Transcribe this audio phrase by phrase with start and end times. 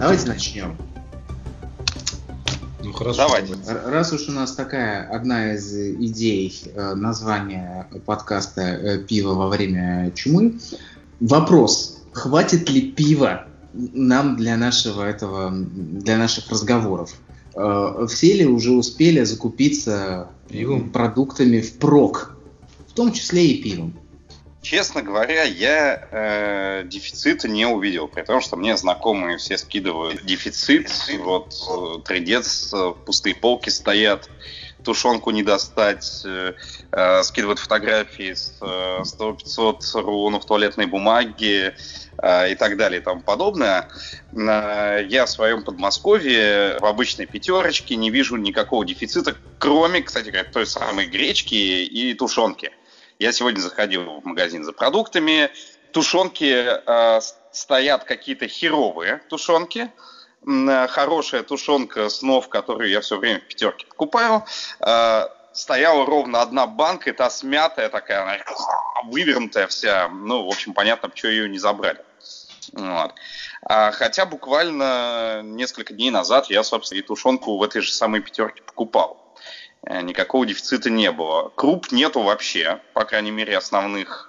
[0.00, 0.78] Давайте начнем.
[2.82, 3.18] Ну хорошо.
[3.18, 3.54] Давайте.
[3.84, 10.10] Раз уж у нас такая одна из идей э, названия подкаста э, «Пиво во время
[10.14, 10.58] чумы»,
[11.20, 13.44] вопрос, хватит ли пива
[13.74, 17.12] нам для нашего этого, для наших разговоров?
[17.54, 20.88] Э, Все ли уже успели закупиться Пивом?
[20.88, 22.38] продуктами впрок,
[22.88, 23.99] в том числе и пивом?
[24.62, 30.90] Честно говоря, я э, дефицита не увидел, при том, что мне знакомые все скидывают дефицит.
[31.20, 34.28] Вот э, трендец, э, пустые полки стоят,
[34.84, 36.52] тушенку не достать, э,
[36.92, 41.74] э, скидывают фотографии с э, 100-500 рулонов туалетной бумаги
[42.22, 43.88] э, и так далее и тому подобное.
[44.32, 50.44] Э, Я в своем Подмосковье в обычной пятерочке не вижу никакого дефицита, кроме, кстати говоря,
[50.44, 52.72] той самой гречки и тушенки.
[53.20, 55.50] Я сегодня заходил в магазин за продуктами.
[55.92, 57.20] Тушенки э,
[57.52, 59.92] стоят какие-то херовые тушенки.
[60.46, 64.46] Э, Хорошая тушенка снов, которую я все время в пятерке покупаю,
[64.80, 68.38] э, стояла ровно одна банка, и та смятая такая, она
[69.04, 70.08] вывернутая вся.
[70.08, 72.02] Ну, в общем, понятно, почему ее не забрали.
[72.72, 73.14] Вот.
[73.62, 78.62] А, хотя буквально несколько дней назад я, собственно, и тушенку в этой же самой пятерке
[78.62, 79.19] покупал.
[79.86, 81.50] Э, Никакого дефицита не было.
[81.54, 84.28] Круп нету вообще, по крайней мере, основных.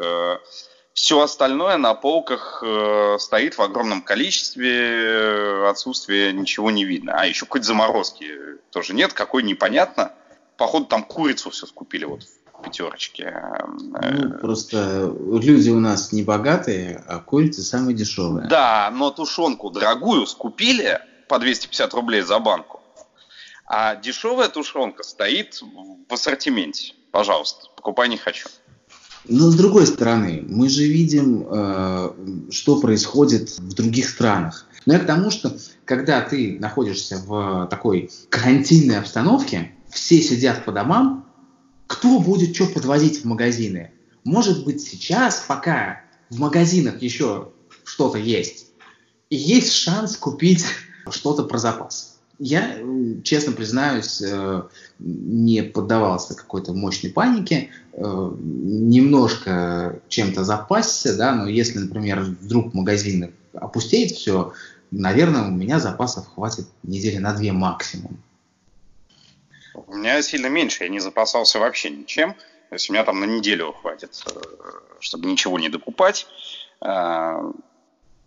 [0.93, 7.13] Все остальное на полках э, стоит в огромном количестве, э, отсутствия ничего не видно.
[7.15, 8.29] А еще какой-то заморозки
[8.71, 10.11] тоже нет, какой непонятно.
[10.57, 13.23] Походу там курицу все скупили вот в пятерочке.
[13.23, 18.47] Э, Ну, просто люди у нас не богатые, а курица самая дешевая.
[18.49, 22.80] Да, но тушенку дорогую скупили по 250 рублей за банку.
[23.73, 25.61] А дешевая тушенка стоит
[26.09, 26.93] в ассортименте.
[27.11, 28.49] Пожалуйста, покупай не хочу.
[29.29, 34.67] Но с другой стороны, мы же видим, э, что происходит в других странах.
[34.85, 40.73] Но я к тому, что когда ты находишься в такой карантинной обстановке, все сидят по
[40.73, 41.31] домам,
[41.87, 43.91] кто будет что подвозить в магазины?
[44.25, 47.53] Может быть, сейчас, пока в магазинах еще
[47.85, 48.65] что-то есть,
[49.29, 50.65] есть шанс купить
[51.09, 52.10] что-то про запас.
[52.43, 52.75] Я,
[53.23, 54.63] честно признаюсь, э,
[54.97, 63.31] не поддавался какой-то мощной панике, э, немножко чем-то запасся, да, но если, например, вдруг магазин
[63.53, 64.53] опустеет все,
[64.89, 68.17] наверное, у меня запасов хватит недели на две максимум.
[69.75, 72.33] У меня сильно меньше, я не запасался вообще ничем.
[72.69, 74.41] То есть у меня там на неделю хватит, э,
[74.99, 76.25] чтобы ничего не докупать.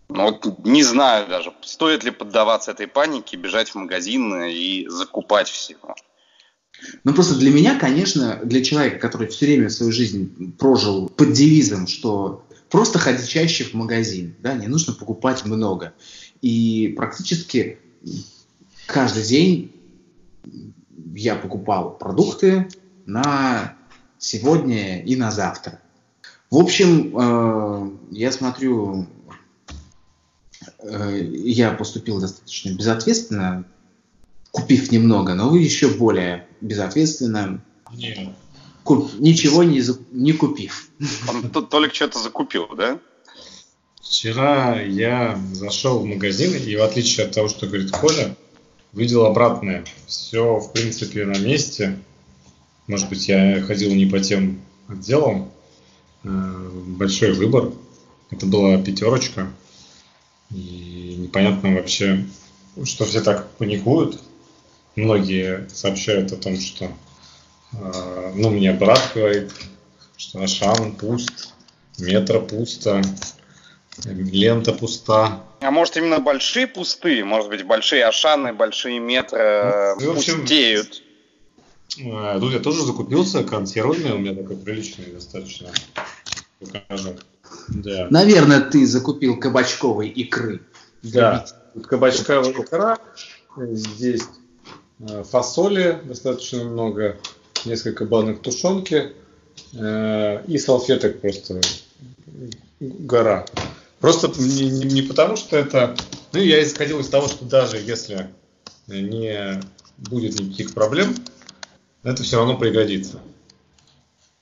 [0.09, 5.49] Но вот не знаю даже, стоит ли поддаваться этой панике, бежать в магазин и закупать
[5.49, 5.95] всего.
[7.03, 11.87] Ну, просто для меня, конечно, для человека, который все время свою жизнь прожил под девизом,
[11.87, 15.93] что просто ходи чаще в магазин, да, не нужно покупать много.
[16.41, 17.79] И практически
[18.85, 19.71] каждый день
[21.15, 22.67] я покупал продукты
[23.05, 23.75] на
[24.17, 25.79] сегодня и на завтра.
[26.51, 29.07] В общем, э, я смотрю,
[30.89, 33.65] я поступил достаточно безответственно,
[34.51, 37.61] купив немного, но вы еще более безответственно,
[37.93, 38.35] Не,
[38.83, 39.81] куп- ничего не,
[40.11, 40.89] не купив.
[41.27, 42.99] Он Толик что-то закупил, да?
[44.01, 48.35] Вчера я зашел в магазин, и в отличие от того, что говорит Коля,
[48.93, 49.83] видел обратное.
[50.07, 51.99] Все, в принципе, на месте.
[52.87, 55.51] Может быть, я ходил не по тем отделам.
[56.23, 57.73] Э, Большой выбор.
[58.29, 59.51] Это была пятерочка.
[60.51, 62.25] И непонятно вообще,
[62.83, 64.21] что все так паникуют.
[64.95, 66.91] Многие сообщают о том, что,
[67.73, 69.51] э, ну, мне брат говорит,
[70.15, 71.53] что Ашан пуст,
[71.97, 73.01] метро пусто,
[74.05, 75.43] лента пуста.
[75.59, 81.01] А может именно большие пустые, может быть большие ашаны, большие метры Ну, общем, пустеют.
[81.97, 85.69] Э, Тут я тоже закупился консервами, у меня такой приличный достаточно.
[86.59, 87.15] Покажу.
[87.69, 88.07] Да.
[88.09, 90.61] Наверное, ты закупил кабачковой икры.
[91.03, 91.45] Да.
[91.73, 92.97] Тут кабачковая икра,
[93.57, 94.23] здесь
[94.99, 97.17] э, фасоли достаточно много,
[97.65, 99.13] несколько банок тушенки
[99.73, 101.59] э, и салфеток просто
[102.79, 103.45] гора.
[103.99, 105.95] Просто не, не- не потому, что это...
[106.33, 108.29] Ну, я исходил из того, что даже если
[108.87, 109.61] не
[109.97, 111.15] будет никаких проблем,
[112.03, 113.19] это все равно пригодится.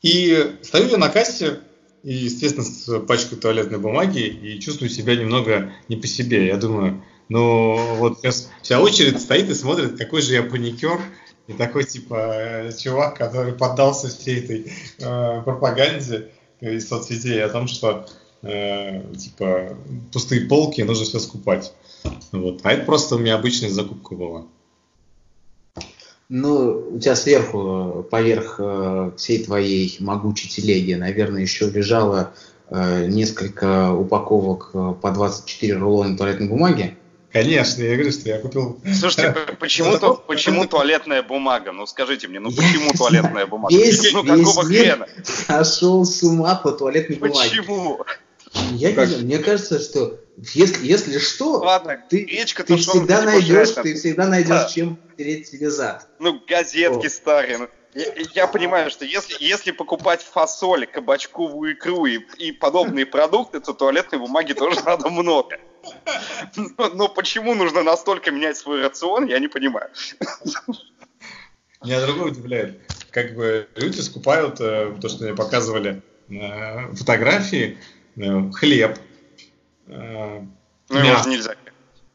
[0.01, 1.59] И стою я на кассе,
[2.03, 6.47] и, естественно, с пачкой туалетной бумаги, и чувствую себя немного не по себе.
[6.47, 11.00] Я думаю, ну вот сейчас вся очередь стоит и смотрит, какой же я паникер,
[11.47, 16.29] и такой типа э, чувак, который поддался всей этой э, пропаганде
[16.61, 18.06] из соцсетей о том, что
[18.41, 19.77] э, типа
[20.11, 21.73] пустые полки, нужно все скупать.
[22.31, 22.61] Вот.
[22.63, 24.45] А это просто у меня обычная закупка была.
[26.29, 32.33] Ну, у тебя сверху, поверх э, всей твоей могучей телеги, наверное, еще лежало
[32.69, 36.97] э, несколько упаковок э, по 24 рулона туалетной бумаги.
[37.33, 38.79] Конечно, я говорю, что я купил...
[38.93, 41.71] Слушайте, почему, то, почему туалетная бумага?
[41.71, 43.75] Ну скажите мне, ну почему я туалетная бумага?
[43.75, 45.07] Весь, ну какого весь хрена?
[45.23, 47.49] сошел с ума по туалетной бумаге.
[47.49, 48.05] Почему?
[48.53, 53.71] Я не знаю, мне кажется, что если, если что, Ладно, ты, гречка, ты всегда найдешь,
[53.71, 54.69] ты всегда найдешь, да.
[54.69, 56.07] чем тереть себе зад.
[56.19, 57.09] Ну, газетки О.
[57.09, 57.57] старые.
[57.59, 63.59] Ну, я, я понимаю, что если, если покупать фасоль, кабачковую икру и, и подобные продукты,
[63.59, 65.59] то туалетной бумаги тоже надо много.
[66.77, 69.89] Но, но почему нужно настолько менять свой рацион, я не понимаю.
[71.83, 72.79] Меня другое удивляет.
[73.11, 77.77] Как бы люди скупают э, то, что мне показывали э, фотографии,
[78.15, 78.98] хлеб,
[79.88, 80.45] э,
[80.89, 81.56] ну, его же нельзя.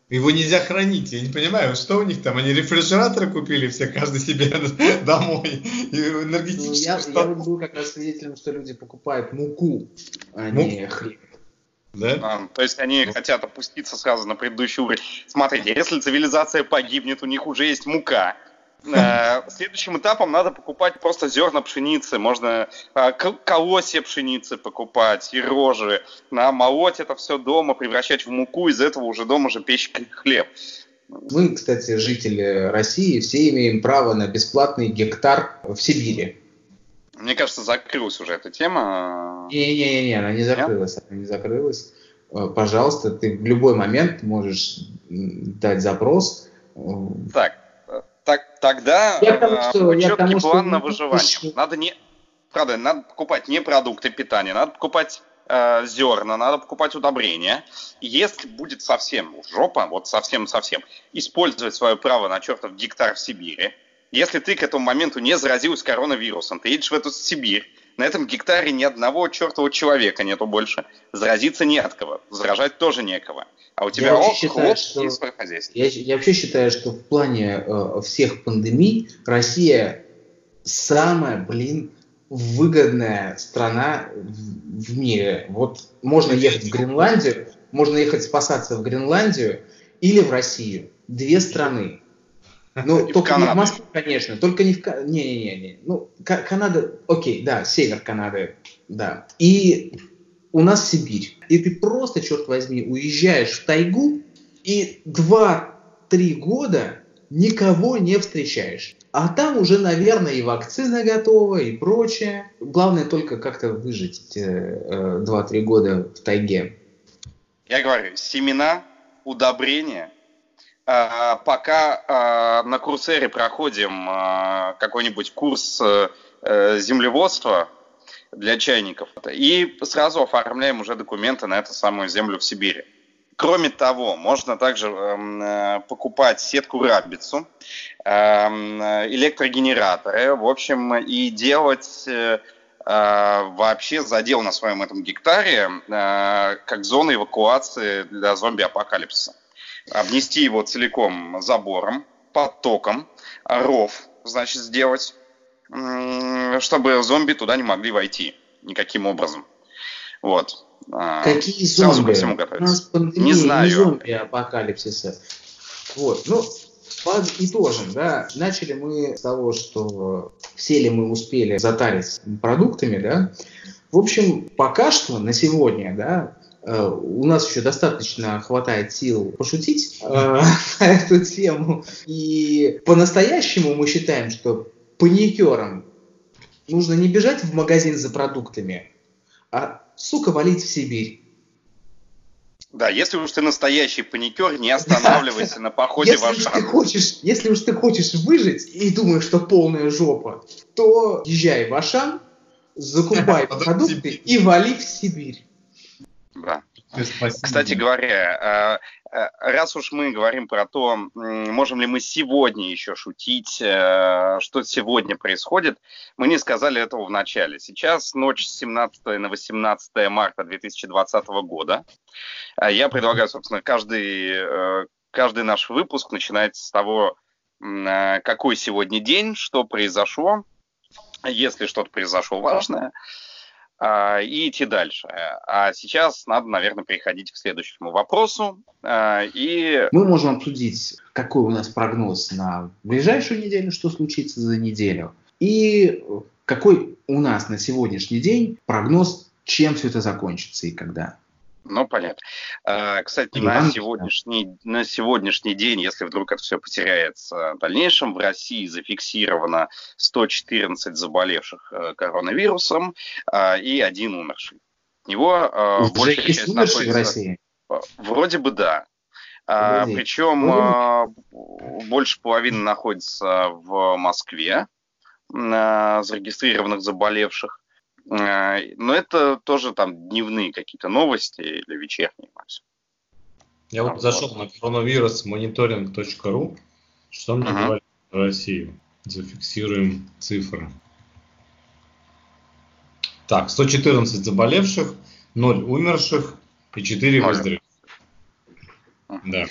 [0.09, 1.12] Его нельзя хранить.
[1.12, 2.39] Я не понимаю, что у них там?
[2.39, 4.47] Они рефрижераторы купили все, каждый себе
[5.05, 5.49] домой.
[5.49, 6.89] И энергетически.
[6.89, 9.89] Ну, я, я был как раз свидетелем, что люди покупают муку,
[10.33, 10.67] а Мук?
[10.67, 11.21] не хлеб.
[11.93, 12.19] Да?
[12.23, 13.12] А, то есть они ну.
[13.12, 15.01] хотят опуститься сразу на предыдущий уровень.
[15.27, 18.37] Смотрите, если цивилизация погибнет, у них уже есть мука.
[18.87, 22.19] Э, следующим этапом надо покупать просто зерна пшеницы.
[22.19, 23.13] Можно э,
[23.45, 26.03] колосья пшеницы покупать и рожи.
[26.31, 30.47] Молоть это все дома, превращать в муку, из этого уже дома же печь хлеб.
[31.09, 36.39] Мы, кстати, жители России, все имеем право на бесплатный гектар в Сибири.
[37.19, 39.49] Мне кажется, закрылась уже эта тема.
[39.51, 40.97] Не-не-не, она не закрылась.
[40.97, 41.05] Нет?
[41.09, 41.93] Она не закрылась.
[42.31, 46.51] Пожалуйста, ты в любой момент можешь дать запрос.
[47.33, 47.57] Так,
[48.60, 50.70] тогда я тому, что, четкий тому, план что...
[50.70, 51.52] на выживание.
[51.55, 51.94] Надо не,
[52.52, 57.64] правда, надо покупать не продукты питания, надо покупать э, зерна, надо покупать удобрения.
[58.00, 60.82] Если будет совсем жопа, вот совсем-совсем,
[61.12, 63.75] использовать свое право на чертов гектар в Сибири,
[64.10, 68.27] если ты к этому моменту не заразился коронавирусом, ты едешь в эту Сибирь, на этом
[68.27, 73.47] гектаре ни одного чертового человека нету больше, заразиться не от кого, заражать тоже некого.
[73.75, 75.09] А у тебя я ох, считаю, хлоп что, и
[75.75, 80.05] Я, я вообще считаю, что в плане э, всех пандемий Россия
[80.62, 81.91] самая, блин,
[82.31, 85.47] выгодная страна в, в мире.
[85.49, 89.62] Вот можно ехать в Гренландию, можно ехать спасаться в Гренландию
[90.01, 90.91] или в Россию.
[91.09, 92.01] Две страны.
[92.87, 94.87] Ну, и только в не в Москву, конечно, только не в...
[94.87, 95.79] Не-не-не.
[95.85, 98.57] Ну, Канада, окей, да, север Канады,
[98.89, 99.27] да.
[99.39, 99.95] И
[100.53, 101.37] у нас Сибирь.
[101.49, 104.23] И ты просто, черт возьми, уезжаешь в тайгу
[104.65, 106.99] и 2-3 года
[107.31, 108.97] никого не встречаешь.
[109.13, 112.51] А там уже, наверное, и вакцина готова, и прочее.
[112.61, 116.77] Главное только как-то выжить э, 2-3 э, года в тайге.
[117.67, 118.85] Я говорю, семена,
[119.25, 120.11] удобрения.
[120.90, 126.08] А, пока а, на Курсере проходим а, какой-нибудь курс э,
[126.79, 127.69] землеводства,
[128.32, 129.08] для чайников.
[129.31, 132.85] И сразу оформляем уже документы на эту самую землю в Сибири.
[133.37, 137.46] Кроме того, можно также э, покупать сетку рабицу,
[138.05, 138.49] э,
[139.08, 142.41] электрогенераторы, в общем, и делать э,
[142.84, 149.34] э, вообще задел на своем этом гектаре э, как зону эвакуации для зомби-апокалипсиса.
[149.91, 153.09] Обнести его целиком забором, потоком,
[153.45, 155.15] ров, значит, сделать
[156.61, 159.45] чтобы зомби туда не могли войти никаким образом.
[160.23, 160.65] Вот.
[160.91, 162.13] А, Какие Сразу зомби?
[162.13, 163.69] Ко всему У нас пандемия, не знаю.
[163.69, 165.21] Не зомби апокалипсиса.
[165.97, 166.23] Вот.
[166.27, 166.43] Ну,
[167.05, 173.33] подытожим, да, начали мы с того, что все ли мы успели затарить продуктами, да.
[173.93, 176.38] В общем, пока что на сегодня, да,
[176.77, 180.06] у нас еще достаточно хватает сил пошутить э,
[180.81, 181.84] на эту тему.
[182.06, 185.84] И по-настоящему мы считаем, что паникером
[186.69, 188.93] нужно не бежать в магазин за продуктами,
[189.51, 191.22] а, сука, валить в Сибирь.
[192.72, 196.63] Да, если уж ты настоящий паникер, не останавливайся на походе в Ашан.
[196.65, 200.44] Хочешь, если уж ты хочешь выжить и думаешь, что полная жопа,
[200.75, 202.20] то езжай в Ашан,
[202.75, 205.47] закупай продукты и вали в Сибирь.
[206.43, 206.63] Да.
[207.43, 208.81] Кстати говоря,
[209.13, 214.39] э, э, раз уж мы говорим про то, можем ли мы сегодня еще шутить, э,
[214.41, 215.79] что сегодня происходит,
[216.17, 217.59] мы не сказали этого в начале.
[217.59, 221.85] Сейчас ночь с 17 на 18 марта 2020 года.
[222.61, 227.17] Я предлагаю, собственно, каждый, каждый наш выпуск начинать с того,
[227.61, 230.45] какой сегодня день, что произошло,
[231.25, 232.93] если что-то произошло важное.
[233.81, 235.08] И идти дальше.
[235.47, 238.61] А сейчас надо, наверное, переходить к следующему вопросу.
[238.82, 239.89] А, и...
[239.93, 246.03] Мы можем обсудить, какой у нас прогноз на ближайшую неделю, что случится за неделю, и
[246.44, 251.17] какой у нас на сегодняшний день прогноз, чем все это закончится и когда.
[251.69, 252.22] Ну, понятно.
[252.65, 258.19] А, кстати, на сегодняшний, на сегодняшний день, если вдруг это все потеряется в дальнейшем, в
[258.19, 262.94] России зафиксировано 114 заболевших э, коронавирусом
[263.27, 264.58] а, и один умерший.
[265.06, 266.93] Него а, большая часть находится...
[266.93, 267.39] в России?
[267.98, 268.87] Вроде бы да.
[269.46, 269.94] Вроде.
[269.94, 271.15] Причем
[271.89, 274.67] больше половины находится в Москве
[275.31, 277.60] зарегистрированных заболевших.
[278.10, 282.69] Э, но это тоже там дневные какие-то новости или вечерние максимум.
[283.70, 286.56] Я вот зашел на коронавирус мониторинг.ру.
[287.10, 287.65] Что мне uh-huh.
[287.65, 288.79] говорит про Россию?
[289.05, 290.70] Зафиксируем цифры.
[293.27, 294.94] Так, 114 заболевших,
[295.34, 296.34] 0 умерших
[296.74, 297.62] и 4 выздоровевших.
[299.27, 299.44] Да.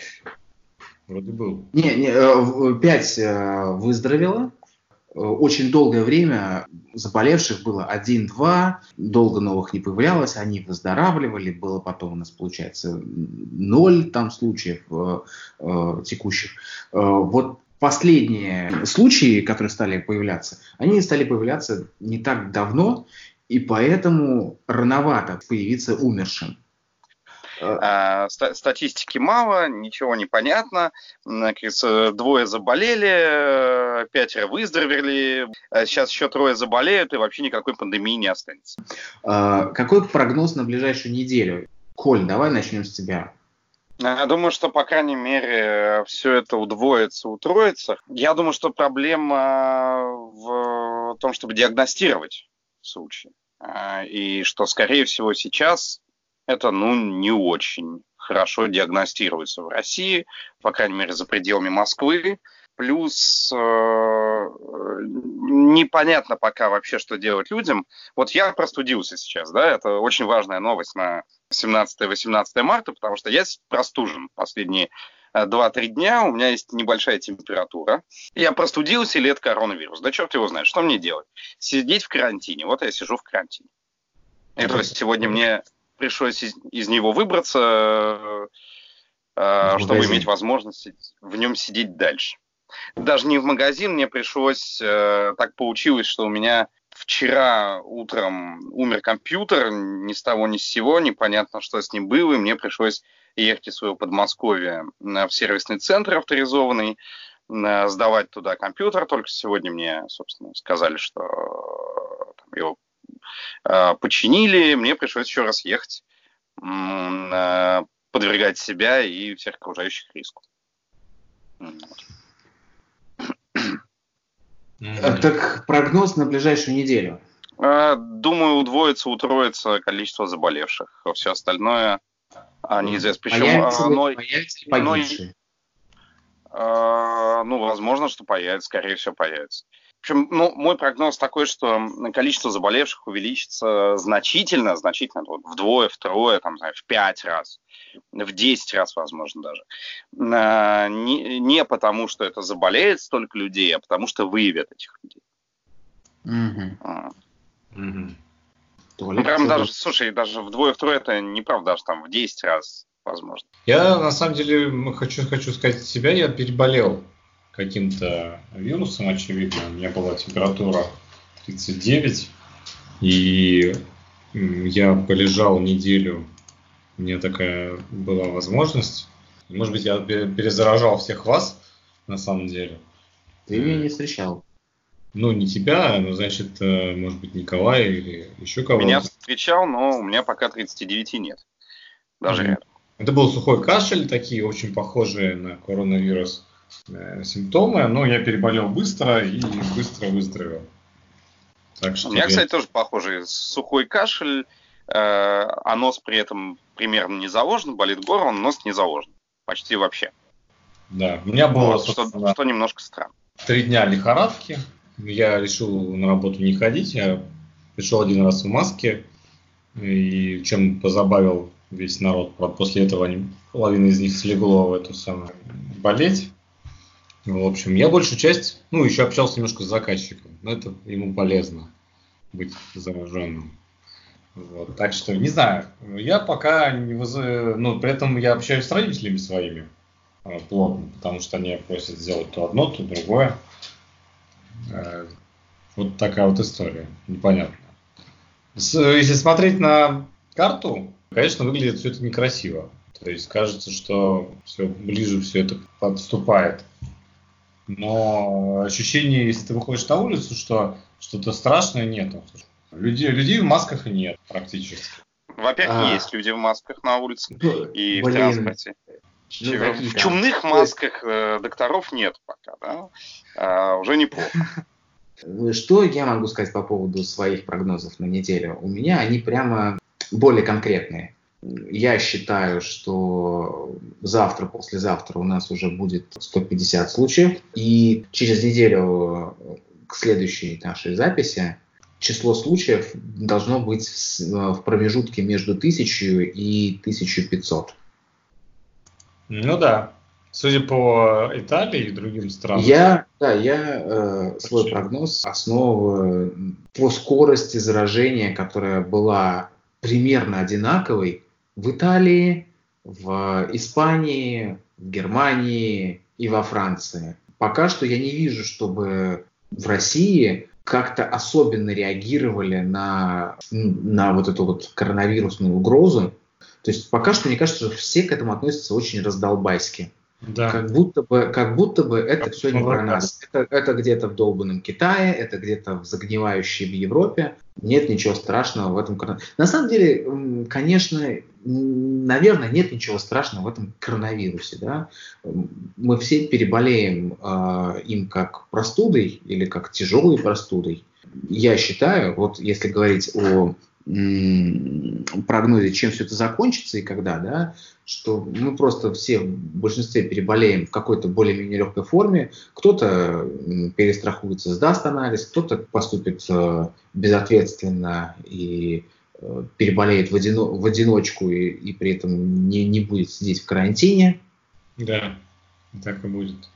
[1.07, 1.65] Вроде был.
[1.73, 4.56] Не, не, 5 э, выздоровело, Э,
[5.17, 12.15] очень долгое время заболевших было один-два, долго новых не появлялось, они выздоравливали, было потом у
[12.15, 15.19] нас, получается, ноль там случаев э,
[15.59, 16.51] э, текущих.
[16.91, 23.07] Э, вот последние случаи, которые стали появляться, они стали появляться не так давно,
[23.47, 26.57] и поэтому рановато появиться умершим.
[27.61, 30.91] А, статистики мало, ничего не понятно.
[31.25, 35.47] Двое заболели, э, пятеро выздоровели.
[35.85, 38.81] Сейчас еще трое заболеют, и вообще никакой пандемии не останется.
[39.23, 41.67] А, какой прогноз на ближайшую неделю?
[41.95, 43.33] Коль, давай начнем с тебя.
[43.99, 47.97] Я думаю, что, по крайней мере, все это удвоится, утроится.
[48.07, 52.47] Я думаю, что проблема в том, чтобы диагностировать
[52.81, 53.31] случай.
[53.59, 55.99] А, и что, скорее всего, сейчас
[56.47, 60.25] это, ну, не очень хорошо диагностируется в России,
[60.61, 62.39] по крайней мере, за пределами Москвы.
[62.75, 67.85] Плюс э, непонятно пока вообще, что делать людям.
[68.15, 73.43] Вот я простудился сейчас, да, это очень важная новость на 17-18 марта, потому что я
[73.67, 74.89] простужен последние
[75.33, 78.03] 2-3 э, дня, у меня есть небольшая температура.
[78.35, 80.01] Я простудился или это коронавирус?
[80.01, 81.25] Да черт его знает, что мне делать?
[81.57, 82.67] Сидеть в карантине.
[82.67, 83.69] Вот я сижу в карантине.
[84.55, 85.63] И то есть сегодня мне
[85.97, 88.47] пришлось из, из него выбраться,
[89.35, 90.89] э, чтобы иметь возможность
[91.21, 92.37] в нем сидеть дальше.
[92.95, 99.01] Даже не в магазин, мне пришлось, э, так получилось, что у меня вчера утром умер
[99.01, 103.03] компьютер, ни с того ни с сего, непонятно, что с ним было, и мне пришлось
[103.35, 106.97] ехать из своего Подмосковья в сервисный центр авторизованный,
[107.49, 109.05] э, сдавать туда компьютер.
[109.05, 112.86] Только сегодня мне, собственно, сказали, что э, его Э,
[113.63, 116.03] починили, мне пришлось еще раз ехать,
[116.61, 117.81] э,
[118.11, 120.43] подвергать себя и всех окружающих риску.
[125.21, 127.19] Так прогноз на ближайшую неделю?
[127.57, 131.03] Э, думаю, удвоится, утроится количество заболевших.
[131.15, 131.99] Все остальное
[132.69, 133.21] неизвестно.
[133.23, 134.65] Причем появится, оно, появится
[136.53, 139.65] оно, ну, возможно, что появится, скорее всего, появится.
[139.97, 146.57] В общем, ну, мой прогноз такой, что количество заболевших увеличится значительно, значительно, вдвое, втрое, там,
[146.57, 147.59] знаю, в пять раз,
[148.11, 149.63] в десять раз, возможно, даже.
[150.19, 155.23] А, не, не потому, что это заболеет столько людей, а потому, что выявят этих людей.
[156.23, 156.77] Угу.
[156.81, 157.09] А.
[157.75, 158.15] Угу.
[158.99, 163.47] Ну, прям даже, слушай, даже вдвое-втрое это неправда, даже там в 10 раз возможно.
[163.65, 167.03] Я на самом деле хочу, хочу сказать себя, я переболел
[167.57, 169.59] каким-то вирусом, очевидно.
[169.67, 170.85] У меня была температура
[171.47, 172.29] 39,
[173.01, 173.73] и
[174.33, 176.25] я полежал неделю,
[176.97, 179.07] у меня такая была возможность.
[179.49, 181.59] Может быть, я перезаражал всех вас,
[182.05, 182.77] на самом деле.
[183.47, 184.43] Ты меня не встречал.
[185.13, 188.85] Ну, не тебя, но, значит, э, может быть, Николай или еще кого-то.
[188.85, 191.39] Меня встречал, но у меня пока 39 нет.
[192.21, 192.47] Даже mm-hmm.
[192.47, 192.69] рядом.
[192.99, 196.45] Это был сухой кашель, такие очень похожие на коронавирус.
[196.89, 199.41] Э, симптомы, но я переболел быстро и
[199.75, 200.61] быстро выздоровел.
[201.79, 202.29] Так что У меня, я...
[202.29, 204.45] кстати, тоже похожий сухой кашель,
[204.87, 209.11] э, а нос при этом примерно не заложен, болит горло, но нос не заложен.
[209.45, 210.11] Почти вообще.
[210.89, 213.13] Да, у меня было, вот, что, что немножко странно.
[213.45, 214.57] Три дня лихорадки.
[214.97, 216.93] Я решил на работу не ходить.
[216.93, 217.21] Я
[217.75, 219.03] пришел один раз в маске.
[219.79, 222.35] И чем позабавил весь народ.
[222.57, 225.31] После этого они, половина из них слегло в эту самую
[225.77, 226.31] болеть.
[227.27, 231.69] В общем, я большую часть, ну, еще общался немножко с заказчиком, но это ему полезно
[232.31, 233.51] быть зараженным.
[234.33, 235.65] Вот, так что, не знаю,
[235.97, 237.15] я пока не воз...
[237.15, 239.67] ну, при этом я общаюсь с родителями своими
[240.23, 243.37] э, плотно, потому что они просят сделать то одно, то другое.
[244.71, 245.07] Э,
[245.75, 247.57] вот такая вот история, непонятно.
[248.55, 252.69] Если смотреть на карту, конечно, выглядит все это некрасиво.
[252.99, 256.63] То есть кажется, что все ближе все это подступает.
[257.67, 262.23] Но ощущение, если ты выходишь на улицу, что что-то страшное нету.
[262.71, 265.01] Людей, людей в масках нет практически.
[265.35, 265.93] Во-первых, а.
[265.93, 268.03] есть люди в масках на улице ну, и Блин.
[268.03, 268.73] в транспорте.
[269.41, 272.89] Ну, в чумных масках э, докторов нет пока, да?
[273.35, 274.65] А, уже неплохо.
[275.51, 278.57] Что я могу сказать по поводу своих прогнозов на неделю?
[278.61, 279.77] У меня они прямо
[280.11, 281.15] более конкретные.
[281.43, 287.39] Я считаю, что завтра, послезавтра у нас уже будет 150 случаев.
[287.55, 289.37] И через неделю
[289.87, 291.57] к следующей нашей записи
[291.99, 293.87] число случаев должно быть
[294.19, 297.73] в промежутке между 1000 и 1500.
[299.29, 299.93] Ну да.
[300.31, 302.63] Судя по Италии и другим странам.
[302.63, 309.49] Я, да, я э, свой прогноз основываю по скорости заражения, которая была
[309.81, 311.23] примерно одинаковой
[311.57, 312.47] в Италии,
[312.85, 317.17] в Испании, в Германии и во Франции.
[317.37, 324.45] Пока что я не вижу, чтобы в России как-то особенно реагировали на, на вот эту
[324.45, 326.13] вот коронавирусную угрозу.
[326.61, 329.91] То есть пока что, мне кажется, все к этому относятся очень раздолбайски.
[330.21, 330.49] Да.
[330.49, 333.19] Как будто бы, как будто бы это как все не про нас.
[333.31, 337.35] Это, это где-то в долбанном Китае, это где-то в загнивающей в Европе.
[337.61, 339.33] Нет ничего страшного в этом коронавирусе.
[339.37, 341.07] На самом деле, конечно,
[341.45, 344.57] наверное, нет ничего страшного в этом коронавирусе.
[344.59, 344.89] Да?
[345.23, 350.83] Мы все переболеем э, им как простудой или как тяжелой простудой.
[351.29, 353.55] Я считаю, вот если говорить о
[355.27, 357.55] прогнозе, чем все это закончится и когда, да,
[357.87, 363.25] что мы просто все в большинстве переболеем в какой-то более-менее легкой форме, кто-то
[363.77, 368.83] перестрахуется, сдаст анализ, кто-то поступит э, безответственно и
[369.21, 373.45] э, переболеет в, одино, в одиночку и, и при этом не, не будет сидеть в
[373.45, 374.19] карантине.
[374.75, 375.17] Да,
[375.81, 376.49] так и будет,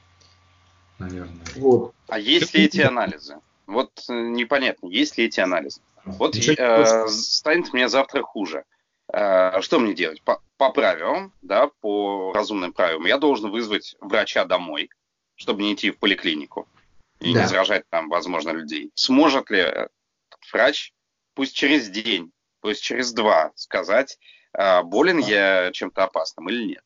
[1.00, 1.46] наверное.
[1.56, 1.94] Вот.
[2.10, 3.36] А есть ли эти анализы?
[3.68, 5.80] Вот э, непонятно, есть ли эти анализы.
[6.04, 8.58] Вот э, станет мне завтра хуже.
[8.58, 8.81] Э,
[9.12, 10.22] что мне делать?
[10.24, 14.90] По, по правилам, да, по разумным правилам, я должен вызвать врача домой,
[15.36, 16.68] чтобы не идти в поликлинику
[17.20, 17.42] и да.
[17.42, 18.92] не заражать там, возможно, людей.
[18.96, 19.66] Сможет ли
[20.52, 20.94] врач,
[21.34, 24.18] пусть через день, пусть через два, сказать,
[24.54, 26.84] э, болен я чем-то опасным или нет?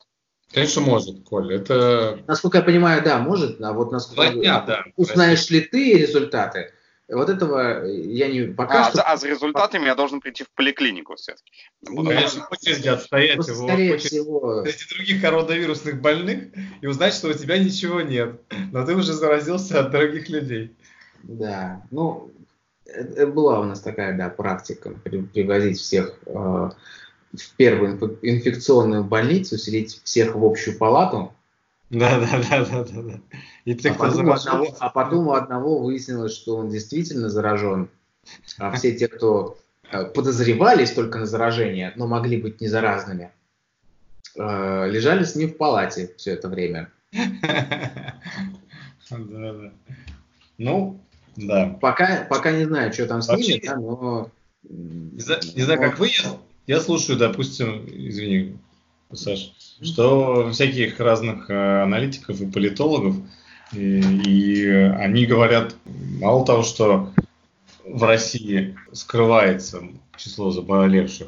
[0.53, 1.53] Конечно, может, Коль.
[1.53, 2.23] Это...
[2.27, 3.59] Насколько я понимаю, да, может.
[3.61, 4.31] А вот насколько...
[4.31, 4.83] Два дня, да.
[4.95, 6.71] Узнаешь ли ты результаты?
[7.07, 9.03] Вот этого я не пока а, что...
[9.03, 11.51] А за результатами я должен прийти в поликлинику все-таки.
[11.81, 14.65] Буду Конечно, очереди отстоять его скорее всего...
[14.65, 16.45] среди других коронавирусных больных
[16.81, 18.41] и узнать, что у тебя ничего нет,
[18.71, 20.75] но ты уже заразился от других людей.
[21.21, 22.31] Да, ну,
[22.85, 30.01] это была у нас такая, да, практика, привозить всех э, в первую инфекционную больницу, селить
[30.03, 31.33] всех в общую палату,
[31.91, 33.01] да, да, да, да, да.
[33.01, 33.19] да.
[33.65, 37.89] И те, а, потом одного, а потом у одного выяснилось, что он действительно заражен,
[38.59, 39.57] а все те, кто
[39.91, 43.31] э, подозревались только на заражение, но могли быть не заразными,
[44.35, 46.91] э, лежали с ним в палате все это время.
[49.11, 49.71] Да, да.
[50.57, 50.99] Ну,
[51.35, 51.77] да.
[51.81, 54.31] Пока, пока не знаю, что там с ними, да, но...
[54.63, 58.57] Не знаю, не знаю как вы, я, я слушаю, допустим, извини,
[59.13, 63.15] Саш, что всяких разных э, аналитиков и политологов,
[63.73, 67.11] и, они говорят, мало того, что
[67.83, 69.83] в России скрывается
[70.17, 71.27] число заболевших,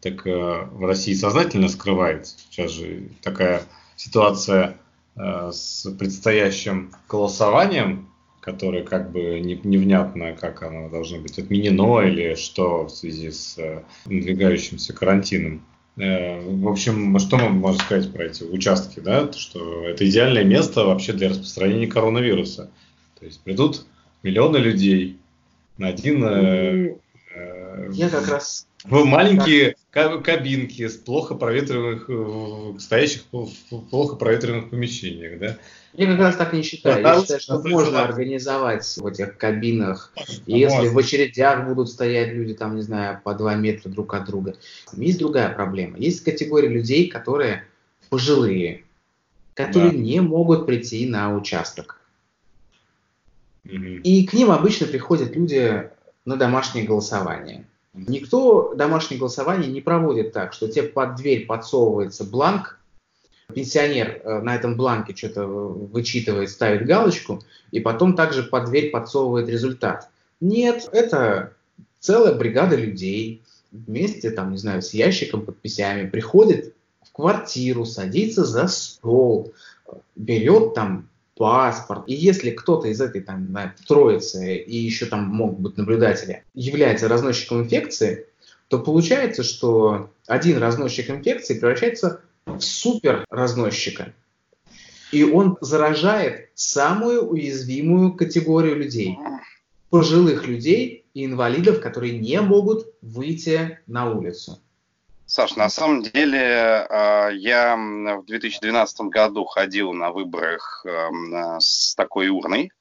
[0.00, 2.36] так э, в России сознательно скрывается.
[2.38, 3.62] Сейчас же такая
[3.96, 4.76] ситуация
[5.16, 8.08] э, с предстоящим голосованием,
[8.40, 13.58] которое как бы не, невнятно, как оно должно быть отменено или что в связи с
[14.06, 15.64] надвигающимся карантином.
[15.98, 19.32] Э, в общем, что мы можем сказать про эти участки, да?
[19.32, 22.70] Что это идеальное место вообще для распространения коронавируса.
[23.18, 23.84] То есть придут
[24.22, 25.18] миллионы людей
[25.76, 26.98] на один...
[27.38, 28.66] Э, э, Я как раз...
[28.84, 35.58] В маленькие кабинки с плохо проветриваемых, стоящих в плохо проветриваемых помещениях, да?
[35.94, 37.02] Я как раз так не считаю.
[37.02, 40.12] Я считаю, что можно организовать в этих кабинах.
[40.46, 44.26] И если в очередях будут стоять люди, там, не знаю, по два метра друг от
[44.26, 44.54] друга.
[44.92, 45.98] Есть другая проблема.
[45.98, 47.64] Есть категория людей, которые
[48.10, 48.84] пожилые,
[49.54, 49.96] которые да.
[49.96, 52.00] не могут прийти на участок.
[53.64, 53.74] Угу.
[54.04, 55.90] И к ним обычно приходят люди
[56.28, 57.66] на домашнее голосование.
[57.94, 62.78] Никто домашнее голосование не проводит так, что тебе под дверь подсовывается бланк,
[63.54, 69.48] пенсионер э, на этом бланке что-то вычитывает, ставит галочку, и потом также под дверь подсовывает
[69.48, 70.10] результат.
[70.38, 71.54] Нет, это
[71.98, 78.68] целая бригада людей вместе, там, не знаю, с ящиком подписями приходит в квартиру, садится за
[78.68, 79.54] стол,
[80.14, 82.02] берет там паспорт.
[82.06, 87.08] И если кто-то из этой там, на троицы и еще там могут быть наблюдатели является
[87.08, 88.26] разносчиком инфекции,
[88.68, 94.12] то получается, что один разносчик инфекции превращается в супер разносчика.
[95.10, 99.16] И он заражает самую уязвимую категорию людей.
[99.88, 104.60] Пожилых людей и инвалидов, которые не могут выйти на улицу.
[105.28, 110.84] Саш, на самом деле а, я в 2012 году ходил на выборах
[111.60, 112.72] с такой урной.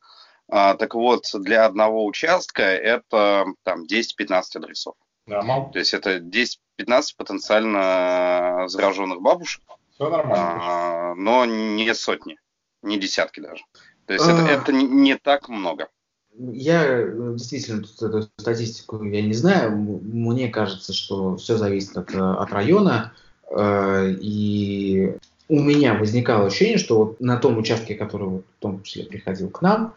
[0.50, 4.96] А, так вот, для одного участка это там 10-15 адресов.
[5.26, 5.70] Нормально.
[5.74, 6.58] То есть это 10-15
[7.18, 9.62] потенциально зараженных бабушек.
[9.94, 10.60] Все нормально.
[10.62, 12.38] А, но не сотни,
[12.82, 13.64] не десятки даже.
[14.06, 15.90] То есть это, это не так много.
[16.40, 19.76] Я э, действительно тут эту статистику я не знаю.
[19.76, 23.14] Мне кажется, что все зависит от, э, от района.
[23.50, 25.18] Э, и
[25.50, 29.50] у меня возникало ощущение, что вот на том участке, который вот в том числе приходил
[29.50, 29.94] к нам,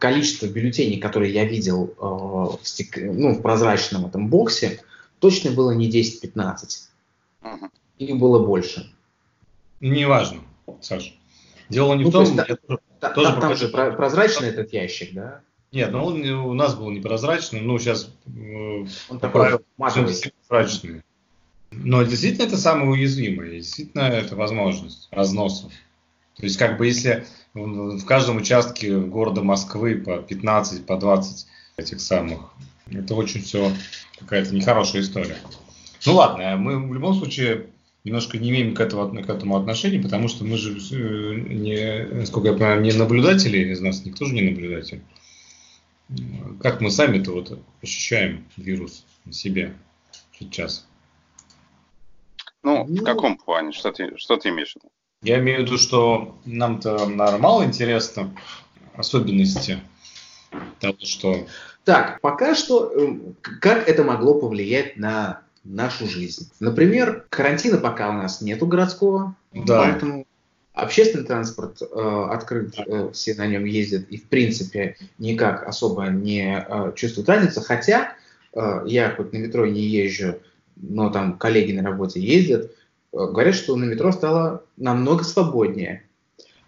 [0.00, 2.96] количество бюллетеней, которые я видел в, стек...
[2.96, 4.80] ну, в прозрачном этом боксе,
[5.20, 6.88] точно было не 10-15.
[7.44, 7.70] Угу.
[7.98, 8.92] Их было больше.
[9.80, 10.40] Неважно,
[10.80, 11.12] Саша.
[11.68, 15.40] Дело не ну, в том, есть, я та, тоже там же прозрачный этот ящик, да?
[15.72, 21.02] Нет, ну он у нас был непрозрачный, ну сейчас э, он такой прозрачный.
[21.70, 25.72] Но действительно это самое уязвимое, действительно это возможность разносов.
[26.36, 31.46] То есть как бы если в каждом участке города Москвы по 15, по 20
[31.78, 32.52] этих самых,
[32.90, 33.72] это очень все
[34.18, 35.36] какая-то нехорошая история.
[36.04, 37.68] Ну ладно, мы в любом случае
[38.04, 42.48] немножко не имеем к этому, к этому отношения, потому что мы же, э, не, насколько
[42.48, 45.00] я понимаю, не наблюдатели, из нас никто же не наблюдатель
[46.60, 49.76] как мы сами-то вот ощущаем вирус на себе
[50.38, 50.86] сейчас?
[52.62, 53.72] Ну, ну, в каком плане?
[53.72, 54.90] Что ты, что ты имеешь в виду?
[55.22, 58.34] Я имею в виду, что нам-то нормально интересно
[58.94, 59.80] особенности
[60.80, 61.46] того, что...
[61.84, 66.50] Так, пока что, эм, как это могло повлиять на нашу жизнь?
[66.60, 69.82] Например, карантина пока у нас нету городского, да.
[69.82, 70.26] поэтому
[70.72, 76.64] Общественный транспорт э, открыт, э, все на нем ездят и, в принципе, никак особо не
[76.66, 77.60] э, чувствуют разницы.
[77.60, 78.14] Хотя
[78.54, 80.38] э, я хоть на метро не езжу,
[80.76, 82.70] но там коллеги на работе ездят, э,
[83.12, 86.04] говорят, что на метро стало намного свободнее.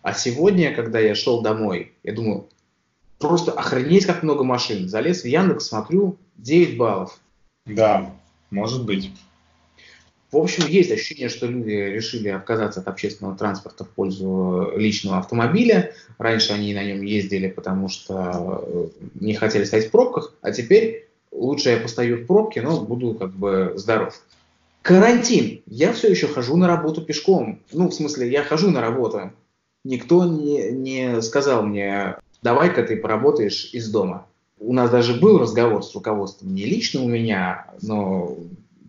[0.03, 2.49] А сегодня, когда я шел домой, я думаю,
[3.19, 4.87] просто охренеть, как много машин.
[4.87, 7.19] Залез в Яндекс, смотрю, 9 баллов.
[7.65, 8.15] Да,
[8.51, 9.11] может быть.
[10.35, 15.93] В общем, есть ощущение, что люди решили отказаться от общественного транспорта в пользу личного автомобиля.
[16.19, 18.87] Раньше они на нем ездили, потому что э,
[19.21, 23.31] не хотели стоять в пробках, а теперь лучше я постою в пробке, но буду как
[23.31, 24.21] бы здоров.
[24.83, 25.63] Карантин.
[25.67, 27.61] Я все еще хожу на работу пешком.
[27.73, 29.31] Ну, в смысле, я хожу на работу.
[29.85, 34.27] Никто не, не сказал мне, давай-ка ты поработаешь из дома.
[34.59, 38.37] У нас даже был разговор с руководством, не лично у меня, но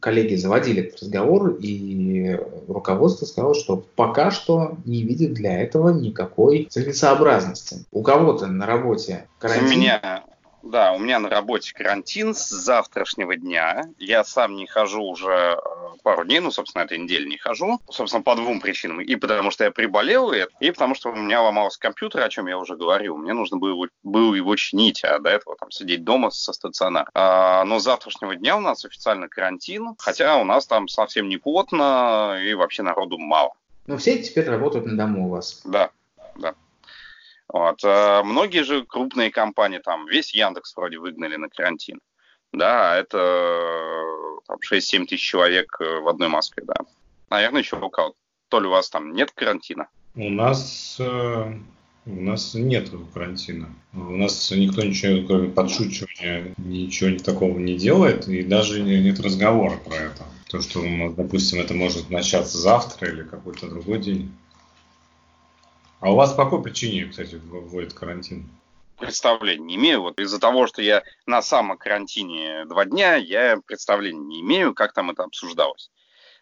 [0.05, 6.67] коллеги заводили этот разговор, и руководство сказало, что пока что не видит для этого никакой
[6.69, 7.85] целесообразности.
[7.91, 9.65] У кого-то на работе карантин...
[9.65, 10.23] У меня
[10.65, 13.83] да, у меня на работе карантин с завтрашнего дня.
[13.99, 15.57] Я сам не хожу уже э,
[16.03, 17.79] пару дней, ну, собственно, этой недели не хожу.
[17.89, 18.99] Собственно, по двум причинам.
[18.99, 22.57] И потому что я приболел, и потому что у меня ломался компьютер, о чем я
[22.57, 23.15] уже говорил.
[23.15, 27.09] Мне нужно было, было его чинить, а до этого там сидеть дома со стационара.
[27.13, 31.37] А, но с завтрашнего дня у нас официально карантин, хотя у нас там совсем не
[31.37, 33.53] плотно и вообще народу мало.
[33.87, 35.61] Ну, все теперь работают на дому у вас.
[35.63, 35.91] Да.
[37.55, 37.79] Вот.
[37.85, 42.01] А многие же крупные компании, там весь Яндекс вроде выгнали на карантин.
[42.51, 44.03] Да, это
[44.45, 46.75] там, 6-7 тысяч человек э, в одной Москве, да.
[47.29, 48.13] Наверное, еще кого-то.
[48.49, 49.87] То ли у вас там нет карантина?
[50.15, 51.53] У нас э,
[52.05, 53.73] у нас нет карантина.
[53.93, 59.95] У нас никто ничего, кроме подшучивания, ничего такого не делает, и даже нет разговора про
[59.95, 60.23] это.
[60.49, 60.83] То, что,
[61.15, 64.33] допустим, это может начаться завтра или какой-то другой день.
[65.99, 68.49] А у вас по какой причине, кстати, вводят карантин?
[68.97, 70.01] Представления не имею.
[70.01, 74.93] Вот из-за того, что я на самом карантине два дня, я представления не имею, как
[74.93, 75.89] там это обсуждалось.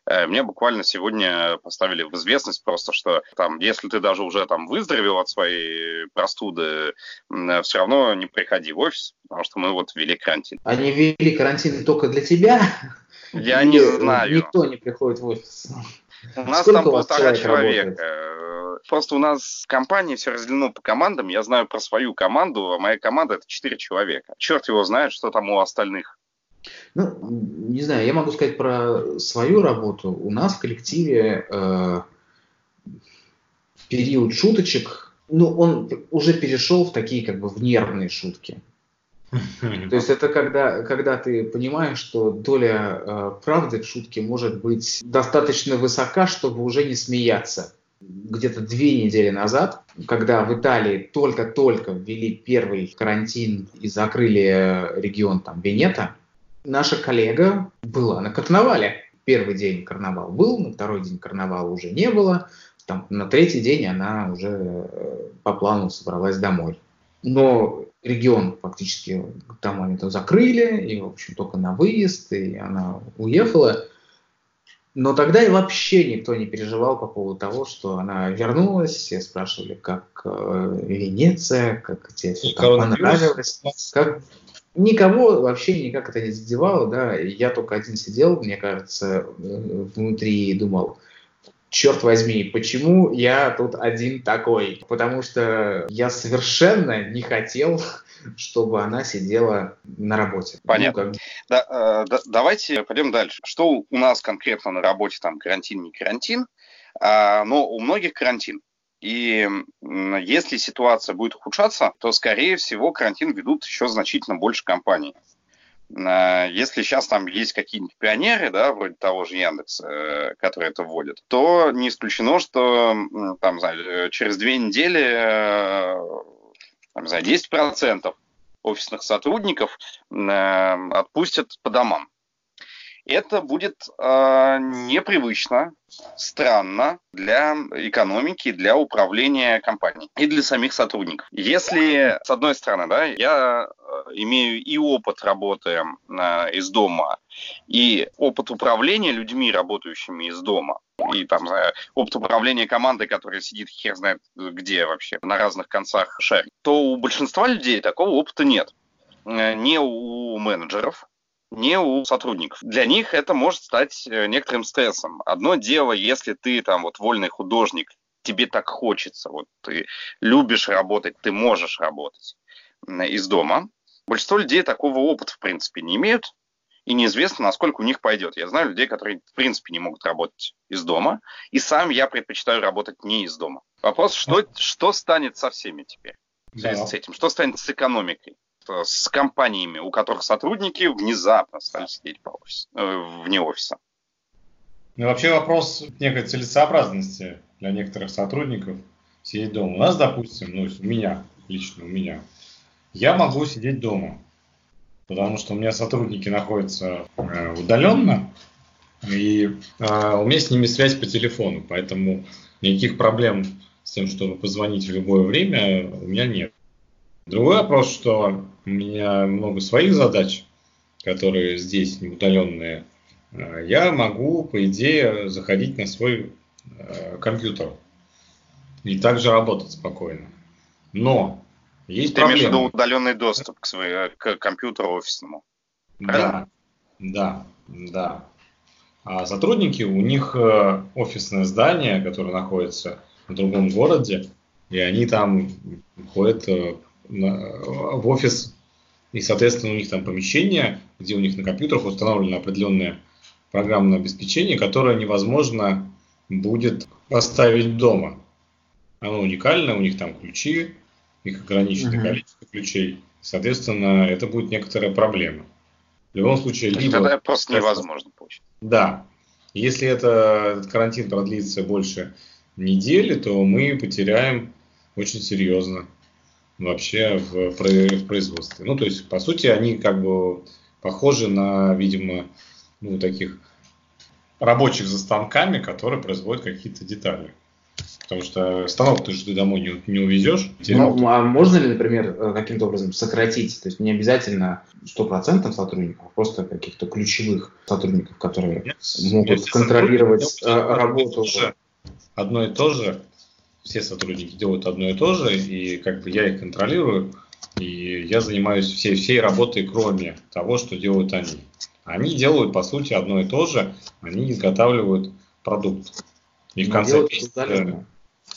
[0.05, 4.67] Э, мне буквально сегодня поставили в известность просто, что там, если ты даже уже там
[4.67, 6.93] выздоровел от своей простуды,
[7.63, 10.59] все равно не приходи в офис, потому что мы вот ввели карантин.
[10.63, 12.61] Они ввели карантин только для тебя?
[13.31, 14.37] Я не знаю.
[14.37, 15.67] Никто не приходит в офис.
[16.35, 17.89] У нас Сколько там полтора человека.
[17.89, 18.23] Работает?
[18.87, 21.29] Просто у нас в компании все разделено по командам.
[21.29, 24.33] Я знаю про свою команду, а моя команда это четыре человека.
[24.37, 26.17] Черт его знает, что там у остальных.
[26.95, 30.11] Ну, не знаю, я могу сказать про свою работу.
[30.11, 32.01] У нас в коллективе э,
[33.89, 38.61] период шуточек, ну, он уже перешел в такие как бы в нервные шутки.
[39.89, 45.01] То есть это когда, когда ты понимаешь, что доля э, правды в шутке может быть
[45.03, 47.73] достаточно высока, чтобы уже не смеяться.
[48.01, 55.61] Где-то две недели назад, когда в Италии только-только ввели первый карантин и закрыли регион там
[55.61, 56.15] Венета,
[56.65, 58.97] наша коллега была на карнавале.
[59.25, 62.49] Первый день карнавал был, на второй день карнавала уже не было.
[62.85, 66.77] Там, на третий день она уже э, по плану собралась домой.
[67.21, 69.25] Но регион фактически
[69.61, 73.85] там они то закрыли, и, в общем, только на выезд, и она уехала.
[74.95, 78.91] Но тогда и вообще никто не переживал по поводу того, что она вернулась.
[78.91, 83.61] Все спрашивали, как э, Венеция, как тебе все там понравилось.
[83.91, 84.21] Как...
[84.75, 87.15] Никого вообще никак это не задевало, да.
[87.15, 90.99] Я только один сидел, мне кажется, э, внутри и думал,
[91.73, 94.85] черт возьми, почему я тут один такой?
[94.87, 97.81] Потому что я совершенно не хотел,
[98.37, 100.59] чтобы она сидела на работе.
[100.63, 101.05] Ну, Понятно.
[101.05, 101.21] Ну, как...
[101.49, 103.41] да, э, да, давайте пойдем дальше.
[103.43, 106.45] Что у нас конкретно на работе, там, карантин, не карантин?
[107.01, 108.61] А, но у многих карантин.
[109.01, 109.49] И
[109.81, 115.15] если ситуация будет ухудшаться, то, скорее всего, карантин ведут еще значительно больше компаний.
[115.95, 120.83] Э, если сейчас там есть какие-нибудь пионеры, да, вроде того же Яндекса, э, которые это
[120.83, 122.95] вводят, то не исключено, что
[123.41, 125.97] там, знаю, через две недели
[126.93, 128.13] там, за 10%
[128.63, 129.77] офисных сотрудников
[130.09, 132.07] отпустят по домам.
[133.05, 135.73] Это будет э, непривычно,
[136.15, 141.27] странно для экономики, для управления компанией и для самих сотрудников.
[141.31, 147.17] Если, с одной стороны, да, я э, имею и опыт работы э, из дома,
[147.67, 150.79] и опыт управления людьми, работающими из дома,
[151.13, 151.45] и там
[151.95, 156.95] опыт управления командой, которая сидит хер знает где вообще, на разных концах шарика, то у
[156.95, 158.73] большинства людей такого опыта нет.
[159.25, 161.07] Э, не у менеджеров,
[161.53, 162.59] не у сотрудников.
[162.61, 165.21] Для них это может стать э, некоторым стрессом.
[165.25, 167.91] Одно дело, если ты там вот вольный художник,
[168.23, 169.85] тебе так хочется, вот ты
[170.21, 172.35] любишь работать, ты можешь работать
[172.87, 173.69] из дома.
[174.07, 176.33] Большинство людей такого опыта, в принципе, не имеют,
[176.85, 178.35] и неизвестно, насколько у них пойдет.
[178.35, 182.61] Я знаю людей, которые, в принципе, не могут работать из дома, и сам я предпочитаю
[182.61, 183.61] работать не из дома.
[183.81, 186.15] Вопрос, что, что станет со всеми теперь
[186.51, 186.87] в связи да.
[186.87, 187.13] с этим?
[187.13, 188.37] Что станет с экономикой?
[188.69, 193.77] С компаниями, у которых сотрудники внезапно стали сидеть по офис, э, вне офиса.
[194.95, 198.77] Ну, вообще вопрос некой целесообразности для некоторых сотрудников
[199.23, 199.75] сидеть дома.
[199.75, 202.21] У нас, допустим, ну, у меня, лично у меня,
[202.93, 204.21] я могу сидеть дома,
[205.07, 208.31] потому что у меня сотрудники находятся э, удаленно,
[209.07, 212.25] и э, у меня с ними связь по телефону, поэтому
[212.61, 213.45] никаких проблем
[213.83, 216.53] с тем, чтобы позвонить в любое время, у меня нет.
[217.25, 220.45] Другой вопрос, что у меня много своих задач,
[221.03, 222.85] которые здесь удаленные.
[223.31, 226.33] Э, я могу, по идее, заходить на свой
[226.77, 227.71] э, компьютер
[228.83, 230.27] и также работать спокойно.
[230.91, 231.43] Но
[231.87, 232.39] есть Ты проблема.
[232.39, 235.43] имеешь в виду удаленный доступ к, своему, к компьютеру офисному?
[235.99, 236.47] Да,
[236.99, 238.25] да, да.
[239.05, 244.29] А сотрудники, у них э, офисное здание, которое находится в другом городе,
[244.69, 245.49] и они там
[246.13, 246.47] ходят
[247.09, 248.55] в офис,
[249.11, 252.99] и, соответственно, у них там помещение, где у них на компьютерах установлено определенное
[253.51, 255.91] программное обеспечение, которое невозможно
[256.29, 258.19] будет поставить дома.
[258.99, 260.73] Оно уникальное, у них там ключи,
[261.23, 262.07] их ограниченное uh-huh.
[262.07, 262.99] количество ключей.
[263.21, 265.45] Соответственно, это будет некоторая проблема.
[266.13, 266.93] В любом случае, То либо...
[266.93, 268.41] Тогда просто невозможно получить.
[268.61, 269.05] Да.
[269.53, 272.13] Если это, этот карантин продлится больше
[272.55, 274.53] недели, то мы потеряем
[274.95, 275.87] очень серьезно
[276.65, 278.65] вообще в, в производстве.
[278.65, 280.43] Ну, то есть, по сути, они как бы
[280.81, 282.25] похожи на, видимо,
[282.81, 283.37] ну, таких
[284.39, 287.33] рабочих за станками, которые производят какие-то детали.
[288.03, 290.51] Потому что станок ты же ты домой не, не увезешь.
[290.67, 293.59] Ну, а можно ли, например, э, каким-то образом сократить?
[293.61, 298.77] То есть не обязательно 100% сотрудников, а просто каких-то ключевых сотрудников, которые Нет,
[299.11, 301.25] могут контролировать э, работу.
[302.15, 303.01] Одно и то же,
[303.63, 307.13] все сотрудники делают одно и то же, и как бы я их контролирую,
[307.57, 311.39] и я занимаюсь всей, всей работой, кроме того, что делают они.
[311.85, 315.11] Они делают, по сути, одно и то же, они изготавливают
[315.43, 316.03] продукт.
[316.55, 317.85] И в конце месяца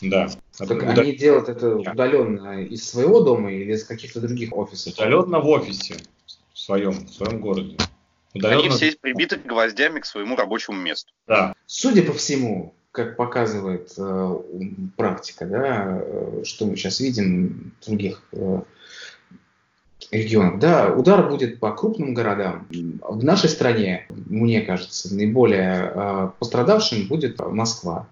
[0.03, 0.29] да.
[0.59, 1.01] Так удал...
[1.01, 4.95] они делают это удаленно из своего дома или из каких-то других офисов?
[4.95, 5.97] Удаленно в офисе
[6.53, 7.77] в своем, в своем городе.
[8.35, 8.63] Удаленно...
[8.63, 11.13] Они все прибиты гвоздями к своему рабочему месту.
[11.27, 11.55] Да.
[11.67, 14.39] Судя по всему, как показывает э,
[14.97, 18.63] практика, да, э, что мы сейчас видим в других э,
[20.11, 22.67] регионах, да, удар будет по крупным городам.
[22.71, 28.09] В нашей стране, мне кажется, наиболее э, пострадавшим будет Москва.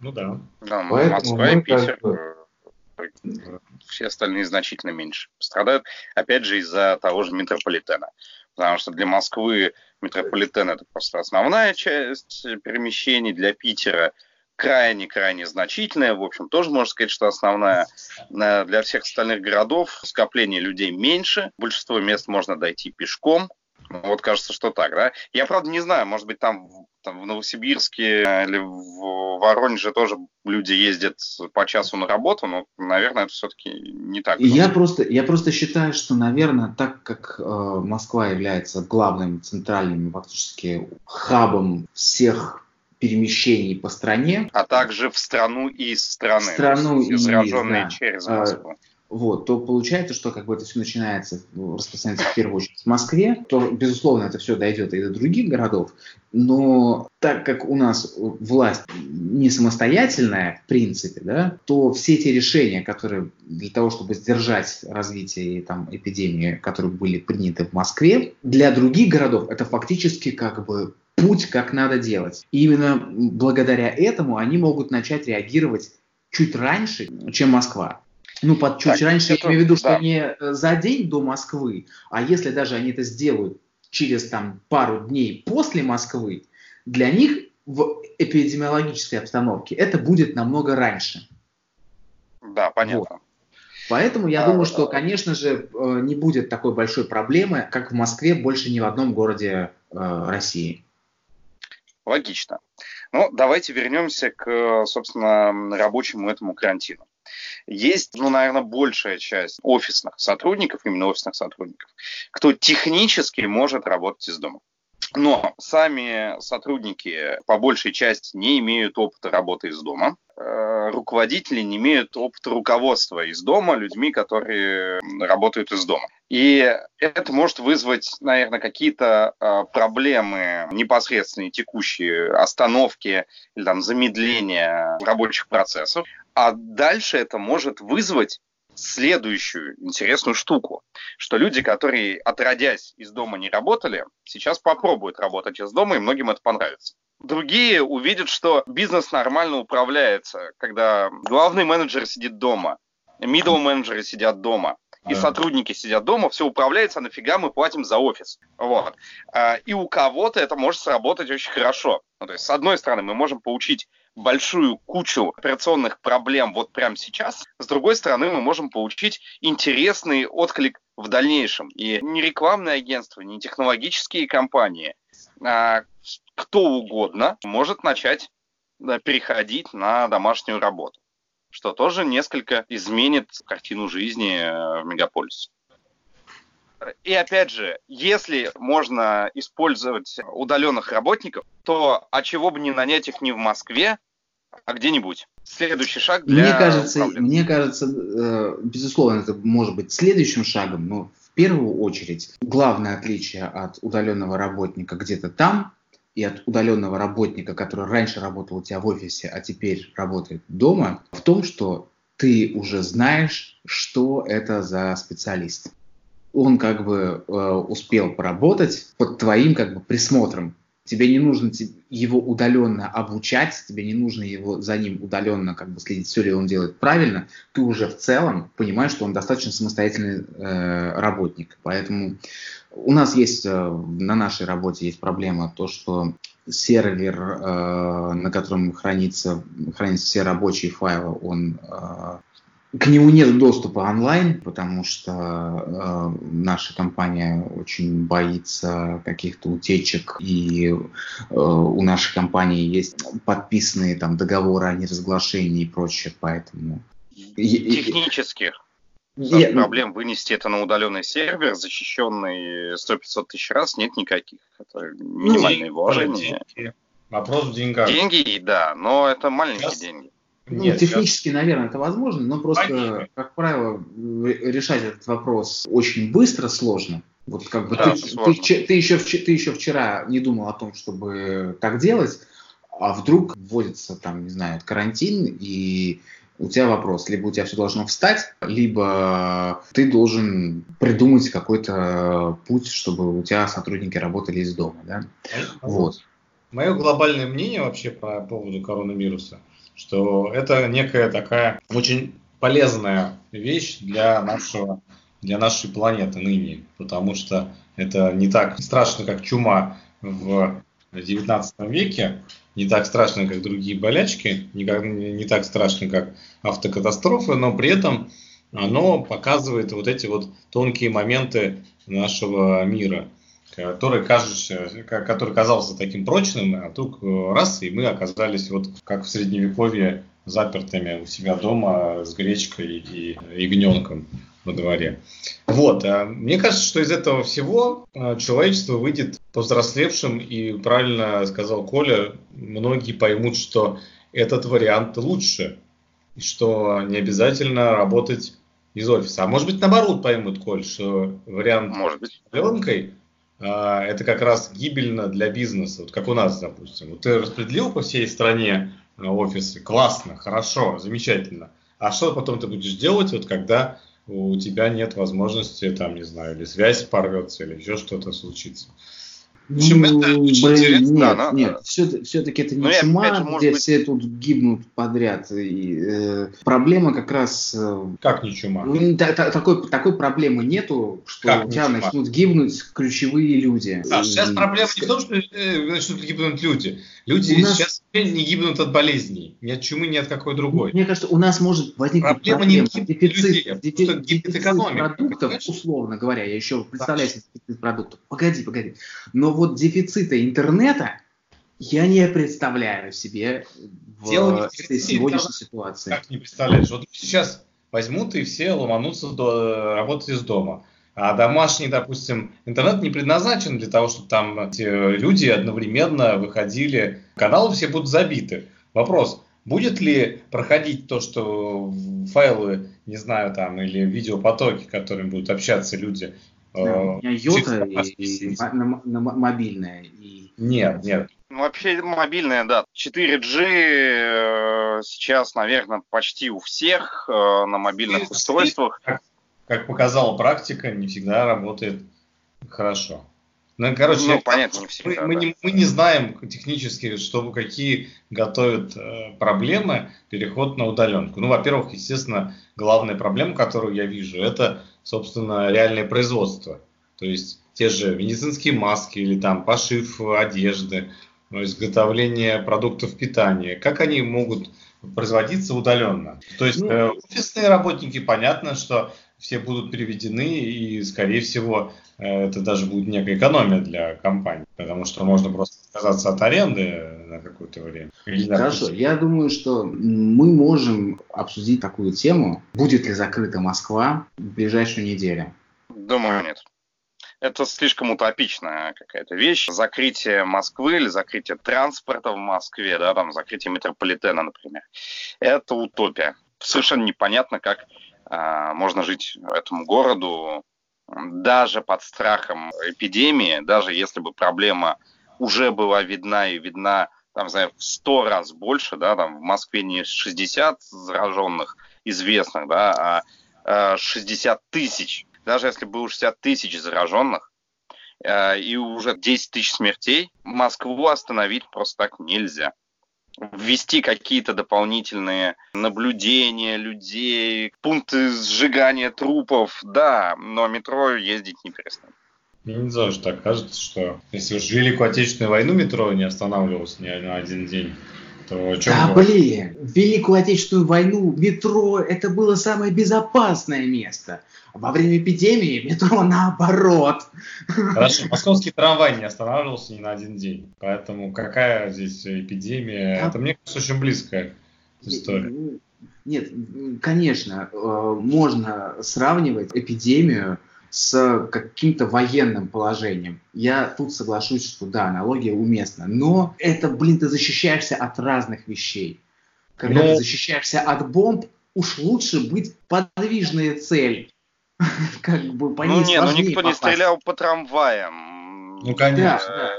[0.00, 0.40] Ну да.
[0.62, 1.98] Да, Поэтому Москва и Питер.
[2.00, 3.60] Как бы...
[3.86, 5.28] Все остальные значительно меньше.
[5.38, 5.84] Страдают,
[6.14, 8.08] опять же, из-за того же метрополитена.
[8.54, 14.12] Потому что для Москвы метрополитен это просто основная часть перемещений, для Питера
[14.56, 16.14] крайне-крайне значительная.
[16.14, 17.86] В общем, тоже можно сказать, что основная.
[18.30, 21.50] Для всех остальных городов скопление людей меньше.
[21.58, 23.50] Большинство мест можно дойти пешком.
[23.90, 25.12] Вот кажется, что так, да?
[25.32, 26.68] Я, правда, не знаю, может быть, там,
[27.02, 31.18] там в Новосибирске или в Воронеже тоже люди ездят
[31.52, 34.40] по часу на работу, но, наверное, это все-таки не так.
[34.40, 40.88] Я просто, я просто считаю, что, наверное, так как э, Москва является главным центральным фактически
[41.04, 42.66] хабом всех
[42.98, 44.48] перемещений по стране.
[44.52, 46.46] А также в страну и из страны.
[46.46, 47.88] В страну и из, да.
[47.90, 48.76] через Москву
[49.10, 53.44] вот, то получается, что как бы это все начинается, распространяется в первую очередь в Москве,
[53.48, 55.92] то, безусловно, это все дойдет и до других городов,
[56.32, 62.82] но так как у нас власть не самостоятельная, в принципе, да, то все эти решения,
[62.82, 69.10] которые для того, чтобы сдержать развитие там, эпидемии, которые были приняты в Москве, для других
[69.10, 72.44] городов это фактически как бы путь, как надо делать.
[72.50, 75.92] И именно благодаря этому они могут начать реагировать
[76.30, 78.00] чуть раньше, чем Москва.
[78.42, 79.98] Ну, под чуть так, раньше, это, я имею в виду, что да.
[79.98, 85.06] не э, за день до Москвы, а если даже они это сделают через там пару
[85.06, 86.44] дней после Москвы,
[86.84, 91.28] для них в эпидемиологической обстановке это будет намного раньше.
[92.42, 92.98] Да, понятно.
[93.10, 93.20] Вот.
[93.88, 97.94] Поэтому я а, думаю, что, конечно же, э, не будет такой большой проблемы, как в
[97.94, 99.96] Москве, больше ни в одном городе э,
[100.28, 100.84] России.
[102.06, 102.60] Логично.
[103.12, 107.06] Ну, давайте вернемся к, собственно, рабочему этому карантину.
[107.66, 111.90] Есть, ну, наверное, большая часть офисных сотрудников, именно офисных сотрудников,
[112.30, 114.60] кто технически может работать из дома.
[115.16, 120.16] Но сами сотрудники по большей части не имеют опыта работы из дома.
[120.36, 126.08] Э, руководители не имеют опыта руководства из дома людьми, которые работают из дома.
[126.28, 135.48] И это может вызвать, наверное, какие-то э, проблемы непосредственные, текущие, остановки или там замедления рабочих
[135.48, 136.08] процессов.
[136.34, 138.40] А дальше это может вызвать
[138.74, 140.82] следующую интересную штуку,
[141.16, 146.30] что люди, которые отродясь из дома не работали, сейчас попробуют работать из дома, и многим
[146.30, 146.94] это понравится.
[147.20, 152.78] Другие увидят, что бизнес нормально управляется, когда главный менеджер сидит дома,
[153.20, 154.76] middle менеджеры сидят дома,
[155.08, 158.38] и сотрудники сидят дома, все управляется, а нафига мы платим за офис.
[158.56, 158.94] Вот.
[159.32, 162.02] А, и у кого-то это может сработать очень хорошо.
[162.20, 163.86] Ну, то есть, с одной стороны, мы можем получить
[164.16, 167.44] большую кучу операционных проблем вот прямо сейчас.
[167.58, 171.68] С другой стороны, мы можем получить интересный отклик в дальнейшем.
[171.68, 174.94] И не рекламные агентства, не технологические компании,
[175.44, 175.82] а
[176.34, 178.30] кто угодно может начать
[179.04, 181.00] переходить на домашнюю работу,
[181.54, 185.50] что тоже несколько изменит картину жизни э, в мегаполисе.
[187.04, 193.22] И опять же, если можно использовать удаленных работников, то а чего бы не нанять их
[193.22, 193.98] не в Москве,
[194.66, 195.28] а где-нибудь?
[195.44, 201.12] Следующий шаг для Мне кажется, мне кажется, э, безусловно, это может быть следующим шагом, но
[201.20, 205.72] в первую очередь главное отличие от удаленного работника где-то там
[206.14, 211.02] и от удаленного работника, который раньше работал у тебя в офисе, а теперь работает дома,
[211.12, 215.72] в том, что ты уже знаешь, что это за специалист
[216.34, 220.54] он как бы э, успел поработать под твоим как бы присмотром.
[220.84, 221.50] Тебе не нужно
[221.88, 226.32] его удаленно обучать, тебе не нужно его за ним удаленно как бы следить, все ли
[226.32, 227.26] он делает правильно.
[227.52, 231.56] Ты уже в целом понимаешь, что он достаточно самостоятельный э, работник.
[231.62, 232.16] Поэтому
[232.74, 236.14] У нас есть, на нашей работе есть проблема, то, что
[236.48, 237.38] сервер,
[238.14, 239.42] на котором хранится,
[239.76, 241.58] хранятся все рабочие файлы, он
[242.78, 250.70] к нему нет доступа онлайн, потому что э, наша компания очень боится каких-то утечек, и
[250.70, 250.74] э,
[251.30, 256.82] у нашей компании есть подписанные там договоры о неразглашении и прочее, поэтому...
[257.36, 258.60] Технических
[259.16, 259.52] я...
[259.52, 264.40] проблем вынести это на удаленный сервер, защищенный 100-500 тысяч раз, нет никаких.
[264.58, 266.42] Это минимальные ну, вложения.
[267.10, 267.88] Вопрос в деньгах.
[267.88, 269.80] Деньги, да, но это маленькие Сейчас...
[269.80, 270.10] деньги.
[270.46, 271.34] Ну, Нет, технически, я...
[271.34, 273.08] наверное, это возможно, но просто, Конечно.
[273.14, 277.02] как правило, решать этот вопрос очень быстро сложно.
[277.26, 280.74] Вот как бы да, ты, ты, ты, еще, ты еще вчера не думал о том,
[280.74, 282.20] чтобы так делать,
[282.78, 286.00] а вдруг вводится там, не знаю, карантин, и
[286.44, 292.68] у тебя вопрос, либо у тебя все должно встать, либо ты должен придумать какой-то путь,
[292.68, 295.04] чтобы у тебя сотрудники работали из дома, да?
[295.62, 296.00] Вот.
[296.52, 299.40] Мое глобальное мнение вообще по поводу коронавируса–
[299.74, 304.80] что это некая такая очень полезная вещь для нашего
[305.20, 312.22] для нашей планеты ныне, потому что это не так страшно, как чума в XIX веке,
[312.54, 317.70] не так страшно, как другие болячки, не, как, не так страшно, как автокатастрофы, но при
[317.70, 318.10] этом
[318.52, 323.08] оно показывает вот эти вот тонкие моменты нашего мира–
[323.56, 329.08] который, кажется, который казался таким прочным, а тут раз, и мы оказались вот как в
[329.08, 334.06] средневековье запертыми у себя дома с гречкой и ягненком
[334.44, 335.00] во дворе.
[335.46, 341.64] Вот, а мне кажется, что из этого всего а, человечество выйдет повзрослевшим, и правильно сказал
[341.64, 343.78] Коля, многие поймут, что
[344.12, 345.58] этот вариант лучше,
[346.16, 348.34] и что не обязательно работать
[348.74, 349.24] из офиса.
[349.24, 352.22] А может быть, наоборот поймут, Коль, что вариант может быть.
[352.30, 352.94] пленкой
[353.40, 356.90] а, это как раз гибельно для бизнеса, вот как у нас, допустим.
[356.90, 361.50] Вот ты распределил по всей стране офисы, классно, хорошо, замечательно.
[361.78, 366.36] А что потом ты будешь делать, вот когда у тебя нет возможности, там, не знаю,
[366.36, 368.68] или связь порвется, или еще что-то случится.
[369.50, 373.50] Общем, ну, это блин, нет, да, нет, все, все-таки это не ну, чума, опять, где
[373.50, 373.60] быть...
[373.60, 375.30] все тут гибнут подряд.
[375.32, 377.54] И, э, проблема как раз...
[377.54, 378.64] Э, как не чума?
[378.64, 383.82] Ну, та, та, такой, такой проблемы нету, что как у тебя начнут гибнуть ключевые люди.
[383.90, 386.80] А, сейчас проблема не в том, что э, начнут гибнуть люди.
[387.04, 387.58] Люди нас...
[387.58, 390.72] сейчас не гибнут от болезней, ни от чумы, ни от какой другой.
[390.72, 395.20] Мне кажется, у нас может возникнуть проблема, проблема не дефицит, людей, а дефицит, дефицит продуктов,
[395.20, 395.48] понимаешь?
[395.48, 398.00] условно говоря, я еще представляю себе дефицит продуктов.
[398.08, 398.74] Погоди, погоди.
[399.12, 401.00] Но вот дефицита интернета
[401.58, 403.46] я не представляю себе
[403.98, 405.90] в Дело этой сегодняшней ситуации.
[405.90, 406.70] Как не представляешь?
[406.70, 410.64] Вот сейчас возьмут и все ломанутся до, работать из дома.
[410.94, 417.02] А домашний, допустим, интернет не предназначен для того, чтобы там люди одновременно выходили.
[417.16, 418.44] Каналы все будут забиты.
[418.74, 421.72] Вопрос, будет ли проходить то, что
[422.12, 426.14] файлы, не знаю, там, или видеопотоки, которыми будут общаться люди,
[426.54, 429.82] да, у меня йота и, и, на, на, мобильная.
[429.82, 430.32] И...
[430.36, 431.10] Нет, нет.
[431.30, 432.64] Ну, вообще мобильная, да.
[432.74, 438.80] 4G э, сейчас, наверное, почти у всех э, на мобильных устройствах.
[438.84, 439.02] Как,
[439.48, 441.82] как показала практика, не всегда работает
[442.48, 443.04] хорошо.
[443.56, 445.06] Ну, короче, ну, понятно, не всегда, мы, да.
[445.06, 451.20] мы, не, мы не знаем технически, что, какие готовят э, проблемы переход на удаленку.
[451.20, 456.60] Ну, во-первых, естественно, главная проблема, которую я вижу, это, собственно, реальное производство.
[456.96, 460.90] То есть те же медицинские маски или там пошив одежды,
[461.30, 463.56] изготовление продуктов питания.
[463.56, 464.50] Как они могут
[464.94, 466.20] производиться удаленно?
[466.38, 468.94] То есть ну, э, офисные работники, понятно, что
[469.24, 474.84] все будут переведены, и, скорее всего, э, это даже будет некая экономия для компании, потому
[474.84, 477.90] что можно просто отказаться от аренды на какое-то время.
[478.28, 484.86] Хорошо, я думаю, что мы можем обсудить такую тему, будет ли закрыта Москва в ближайшую
[484.86, 485.32] неделю.
[485.70, 486.44] Думаю, нет.
[487.20, 489.48] Это слишком утопичная какая-то вещь.
[489.48, 494.62] Закрытие Москвы или закрытие транспорта в Москве, да, там закрытие метрополитена, например,
[495.18, 496.14] это утопия.
[496.40, 497.64] Совершенно непонятно, как
[498.10, 500.44] можно жить этому городу
[500.88, 504.78] даже под страхом эпидемии, даже если бы проблема
[505.18, 509.62] уже была видна и видна, там, знаю, в сто раз больше, да, там в Москве
[509.62, 513.02] не 60 зараженных известных, да,
[513.44, 515.06] а 60 а тысяч.
[515.24, 517.32] Даже если было 60 тысяч зараженных,
[518.04, 522.52] а, и уже 10 тысяч смертей, Москву остановить просто так нельзя
[523.18, 531.94] ввести какие-то дополнительные наблюдения людей, пункты сжигания трупов, да, но метро ездить не перестанет.
[532.44, 536.78] Мне не знаю, что так кажется, что если уж Великую Отечественную войну метро не останавливалось
[536.78, 537.74] ни на один день,
[538.28, 539.10] то о чем Да, говорить?
[539.10, 544.20] блин, в Великую Отечественную войну метро это было самое безопасное место.
[544.52, 547.02] Во время эпидемии метро наоборот.
[547.48, 550.52] Хорошо, московский трамвай не останавливался ни на один день.
[550.60, 553.00] Поэтому какая здесь эпидемия?
[553.02, 554.32] А- Это, мне кажется, очень близкая
[554.82, 555.32] история.
[556.04, 556.30] Нет,
[556.82, 557.56] конечно, э,
[558.00, 560.38] можно сравнивать эпидемию
[560.74, 563.20] с каким-то военным положением.
[563.32, 565.84] Я тут соглашусь, что да, аналогия уместна.
[565.86, 568.98] Но это, блин, ты защищаешься от разных вещей.
[569.54, 574.10] Когда Ну- ты защищаешься от бомб, уж лучше быть подвижная цель.
[575.00, 576.56] Как бы по Ну ней не, ну никто не попасть.
[576.56, 578.56] стрелял по трамваям.
[578.58, 579.50] Ну, конечно.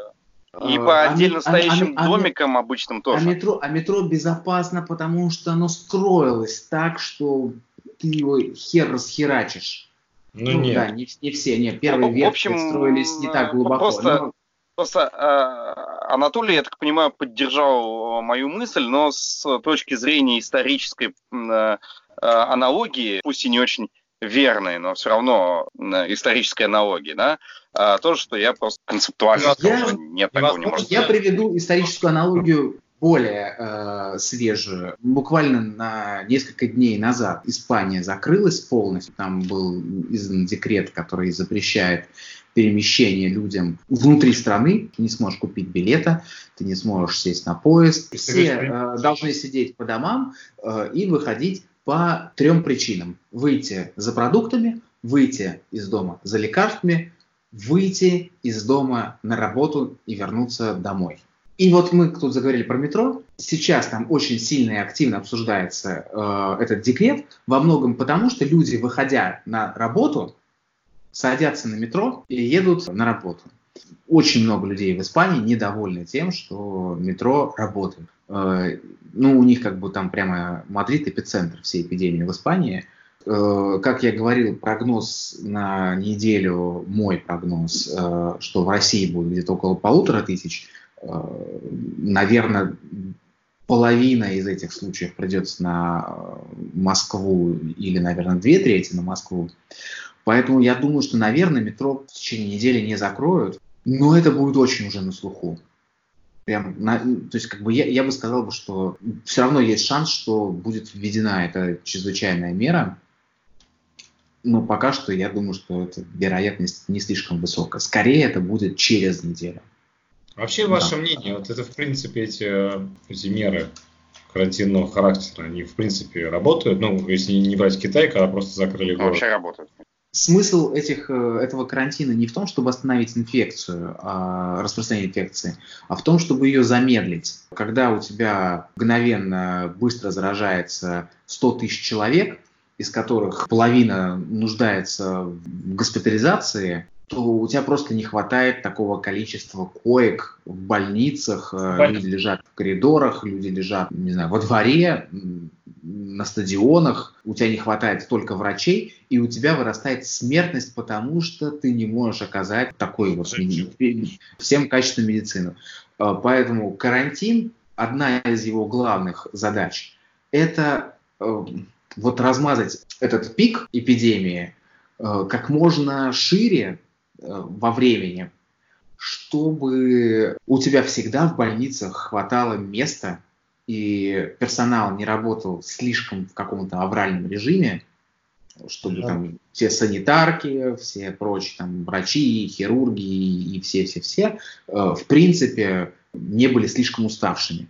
[0.51, 3.25] Да, И по а отдельно а- стоящим а- а- домикам обычным А тоже.
[3.25, 7.53] метро, а метро безопасно, потому что оно строилось так, что
[7.99, 9.89] ты его хер расхерачишь.
[10.37, 10.95] Ну, да, нет.
[10.95, 13.77] не, не все, не, первые Ну, ветки строились не так э, глубоко.
[13.79, 14.31] просто- но-
[14.77, 21.15] Просто э, Анатолий, я так понимаю, поддержал э, мою мысль, но с точки зрения исторической
[21.31, 21.77] э,
[22.21, 23.87] аналогии, пусть и не очень
[24.19, 27.39] верной, но все равно э, исторической аналогии, да,
[27.73, 31.55] э, то, что я просто концептуально Я- сказал, что нет, такого не может Я приведу
[31.55, 34.95] историческую аналогию более э, свежую.
[34.99, 39.13] Буквально на несколько дней назад Испания закрылась полностью.
[39.15, 39.79] Там был
[40.09, 42.07] издан декрет, который запрещает
[42.55, 44.89] перемещение людям внутри страны.
[44.97, 46.23] Ты не сможешь купить билета,
[46.57, 48.09] ты не сможешь сесть на поезд.
[48.09, 50.33] Ты Все э, должны сидеть по домам
[50.63, 53.19] э, и выходить по трем причинам.
[53.31, 57.13] Выйти за продуктами, выйти из дома за лекарствами,
[57.51, 61.19] выйти из дома на работу и вернуться домой.
[61.57, 63.21] И вот мы тут заговорили про метро.
[63.37, 68.75] Сейчас там очень сильно и активно обсуждается э, этот декрет, во многом потому, что люди,
[68.75, 70.35] выходя на работу,
[71.11, 73.43] садятся на метро и едут на работу.
[74.07, 78.09] Очень много людей в Испании недовольны тем, что метро работает.
[78.27, 78.77] Э,
[79.13, 82.85] ну, у них как бы там прямо Мадрид эпицентр всей эпидемии в Испании.
[83.25, 89.53] Э, как я говорил, прогноз на неделю, мой прогноз, э, что в России будет где-то
[89.53, 90.67] около полутора тысяч,
[91.97, 92.75] наверное,
[93.67, 96.37] половина из этих случаев придется на
[96.73, 99.49] Москву или, наверное, две трети на Москву.
[100.23, 104.87] Поэтому я думаю, что, наверное, метро в течение недели не закроют, но это будет очень
[104.87, 105.59] уже на слуху.
[106.45, 110.09] Прям, на, то есть, как бы я, я бы сказал, что все равно есть шанс,
[110.09, 112.99] что будет введена эта чрезвычайная мера.
[114.43, 117.79] Но пока что я думаю, что эта вероятность не слишком высокая.
[117.79, 119.61] Скорее это будет через неделю.
[120.35, 122.71] Вообще, ваше мнение, вот это, в принципе, эти,
[123.09, 123.69] эти меры
[124.33, 126.81] карантинного характера, они, в принципе, работают?
[126.81, 129.11] Ну, если не брать Китай, когда просто закрыли город.
[129.11, 129.69] Вообще работают.
[130.11, 135.57] Смысл этих, э, этого карантина не в том, чтобы остановить инфекцию, а, распространение инфекции,
[135.89, 137.39] а в том, чтобы ее замедлить.
[137.53, 142.39] Когда у тебя мгновенно быстро заражается 100 тысяч человек,
[142.77, 150.39] из которых половина нуждается в госпитализации, то у тебя просто не хватает такого количества коек
[150.45, 151.95] в больницах, э, Понятно.
[151.95, 155.07] люди лежат в коридорах, люди лежат, не знаю, во дворе,
[155.83, 161.51] на стадионах, у тебя не хватает столько врачей, и у тебя вырастает смертность, потому что
[161.51, 165.55] ты не можешь оказать такой вот всем качественную медицину.
[165.99, 169.95] Э, Поэтому карантин, одна из его главных задач,
[170.31, 171.45] это э,
[171.97, 174.55] вот размазать этот пик эпидемии
[174.99, 176.84] э, как можно шире э,
[177.19, 178.31] во времени,
[178.97, 183.19] чтобы у тебя всегда в больницах хватало места
[183.67, 187.83] и персонал не работал слишком в каком-то авральном режиме,
[188.67, 189.07] чтобы Да.
[189.07, 196.67] там все санитарки, все прочие там врачи, хирурги и все-все-все, э, в принципе, не были
[196.67, 197.67] слишком уставшими.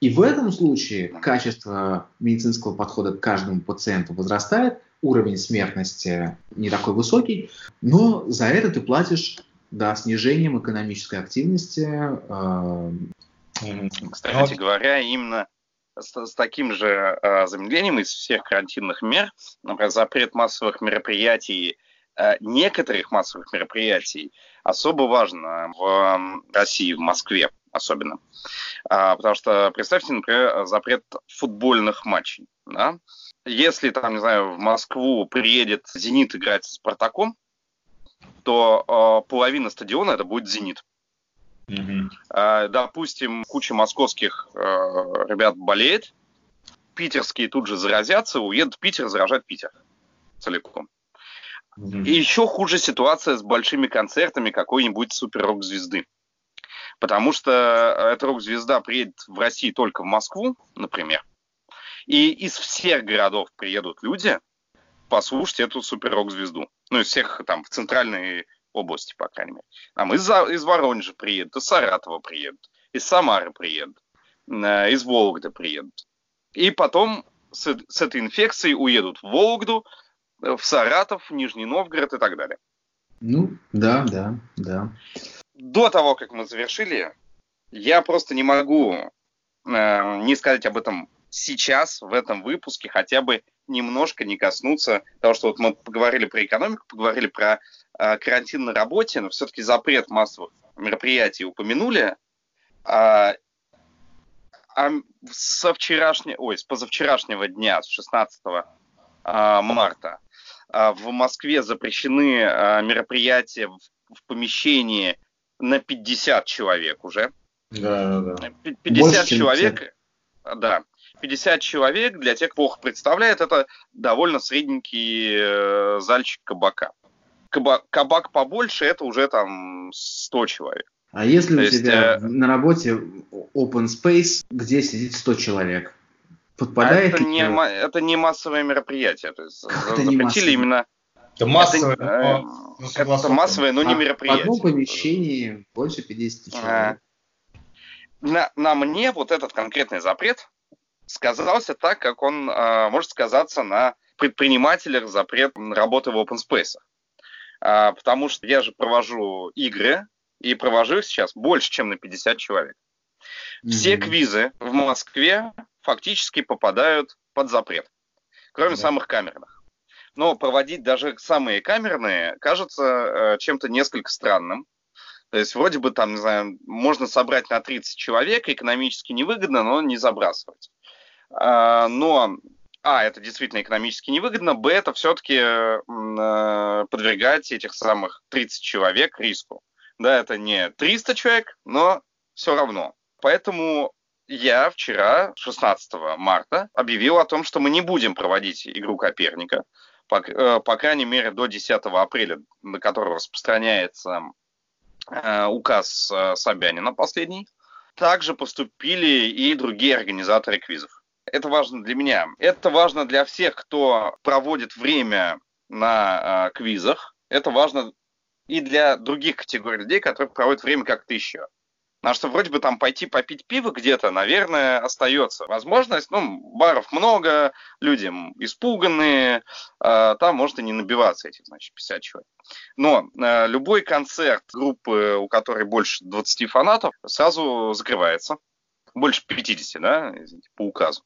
[0.00, 6.94] И в этом случае качество медицинского подхода к каждому пациенту возрастает, уровень смертности не такой
[6.94, 7.50] высокий,
[7.80, 9.38] но за это ты платишь
[9.70, 11.88] да, снижением экономической активности.
[12.28, 12.90] э.
[14.10, 15.46] Кстати говоря, именно
[15.98, 19.30] с, с таким же э, замедлением из всех карантинных мер,
[19.62, 21.76] например, запрет массовых мероприятий,
[22.16, 24.32] э, некоторых массовых мероприятий,
[24.64, 28.18] особо важно в м, России, в Москве особенно.
[28.88, 32.46] А, потому что, представьте, например, запрет футбольных матчей.
[32.66, 32.98] Да?
[33.46, 37.36] Если, там, не знаю, в Москву приедет «Зенит» играть с «Спартаком»,
[38.42, 38.84] то
[39.26, 40.82] э, половина стадиона это будет «Зенит».
[41.68, 42.10] Мгм.
[42.30, 46.14] Э, допустим, куча московских э, ребят болеет,
[46.94, 49.70] питерские тут же заразятся, уедут в Питер заражать Питер
[50.38, 50.88] целиком.
[51.76, 56.06] И еще хуже ситуация с большими концертами какой-нибудь супер-рок-звезды.
[57.00, 57.50] Потому что
[58.12, 61.24] эта рок-звезда приедет в России только в Москву, например.
[62.06, 64.38] И из всех городов приедут люди
[65.08, 66.68] послушать эту супер-рок-звезду.
[66.90, 69.64] Ну, из всех там в центральной области, по крайней мере.
[69.94, 73.98] Там из, из Воронежа приедут, из Саратова приедут, из Самары приедут,
[74.50, 76.06] э, из Вологды приедут.
[76.52, 79.86] И потом с, с этой инфекцией уедут в Вологду,
[80.40, 82.58] в Саратов, в Нижний Новгород и так далее.
[83.20, 84.92] Ну, да, да, да.
[85.54, 87.14] До того, как мы завершили,
[87.70, 89.10] я просто не могу э,
[89.64, 95.48] не сказать об этом сейчас, в этом выпуске, хотя бы немножко не коснуться того, что
[95.48, 97.60] вот мы поговорили про экономику, поговорили про
[97.98, 102.16] э, карантин на работе, но все-таки запрет массовых мероприятий упомянули.
[102.84, 103.34] А,
[104.76, 104.90] а
[105.30, 108.42] со вчерашнего, ой, с позавчерашнего дня, с 16
[109.24, 110.18] а, марта,
[110.68, 113.78] а, в Москве запрещены а, мероприятия в,
[114.12, 115.18] в помещении
[115.58, 117.32] на 50 человек уже.
[117.70, 118.50] Да, да, да.
[118.82, 119.96] 50 Больше, человек,
[120.44, 120.84] да.
[121.24, 126.90] 50 человек, для тех, кто плохо представляет, это довольно средненький э, зальчик кабака.
[127.48, 130.92] Каба, кабак побольше, это уже там 100 человек.
[131.12, 132.18] А если То у есть, тебя э...
[132.20, 133.00] на работе
[133.54, 135.94] open space, где сидит 100 человек?
[136.58, 139.32] Подпадает это, не, это не массовое мероприятие.
[139.32, 140.52] То есть как запретили массовое?
[140.52, 140.86] именно...
[141.36, 144.44] Это массовое, это, но, но это массовое, но не мероприятие.
[144.44, 146.68] В одном помещении больше 50 человек.
[146.68, 146.98] А,
[148.20, 150.50] на, на мне вот этот конкретный запрет
[151.06, 156.76] сказался так, как он а, может сказаться на предпринимателях запрет работы в open space.
[157.60, 160.06] А, потому что я же провожу игры,
[160.44, 162.76] и провожу их сейчас больше, чем на 50 человек.
[163.66, 163.98] Все mm-hmm.
[163.98, 167.90] квизы в Москве фактически попадают под запрет,
[168.52, 168.76] кроме да.
[168.76, 169.62] самых камерных.
[170.14, 174.66] Но проводить даже самые камерные кажется э, чем-то несколько странным.
[175.30, 179.80] То есть вроде бы там, не знаю, можно собрать на 30 человек, экономически невыгодно, но
[179.80, 180.70] не забрасывать.
[181.36, 182.36] А, но
[182.82, 189.62] а, это действительно экономически невыгодно, б, это все-таки э, подвергать этих самых 30 человек риску.
[189.98, 192.02] Да, это не 300 человек, но
[192.34, 192.94] все равно.
[193.22, 193.92] Поэтому
[194.26, 199.64] я вчера, 16 марта, объявил о том, что мы не будем проводить игру Коперника,
[200.08, 204.20] по, э, по крайней мере, до 10 апреля, на которого распространяется
[205.10, 207.48] э, указ э, Собянина последний.
[207.94, 210.93] Также поступили и другие организаторы квизов.
[211.34, 212.28] Это важно для меня.
[212.38, 217.16] Это важно для всех, кто проводит время на э, квизах.
[217.28, 217.90] Это важно
[218.46, 221.48] и для других категорий людей, которые проводят время как-то еще.
[222.02, 226.08] На что вроде бы там пойти попить пиво где-то, наверное, остается возможность.
[226.12, 229.42] Ну, баров много, люди испуганные,
[229.84, 232.28] э, там может и не набиваться этих, значит, 50 человек.
[232.76, 238.36] Но э, любой концерт группы, у которой больше 20 фанатов, сразу закрывается.
[238.94, 241.02] Больше 50, да, извините, по указу.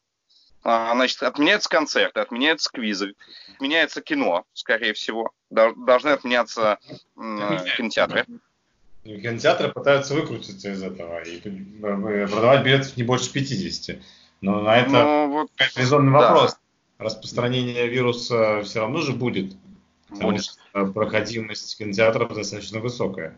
[0.64, 3.14] А, значит, отменяются концерты, отменяются квизы,
[3.54, 5.32] отменяется кино, скорее всего.
[5.50, 6.78] Должны отменяться
[7.16, 8.26] э, кинотеатры.
[9.04, 13.98] Кинотеатры пытаются выкрутиться из этого и продавать билетов не больше 50.
[14.40, 16.18] Но на это ну, вот, резонный да.
[16.18, 16.58] вопрос.
[16.98, 19.56] Распространение вируса все равно же будет.
[20.08, 20.44] Потому будет.
[20.44, 23.36] что проходимость кинотеатров достаточно высокая.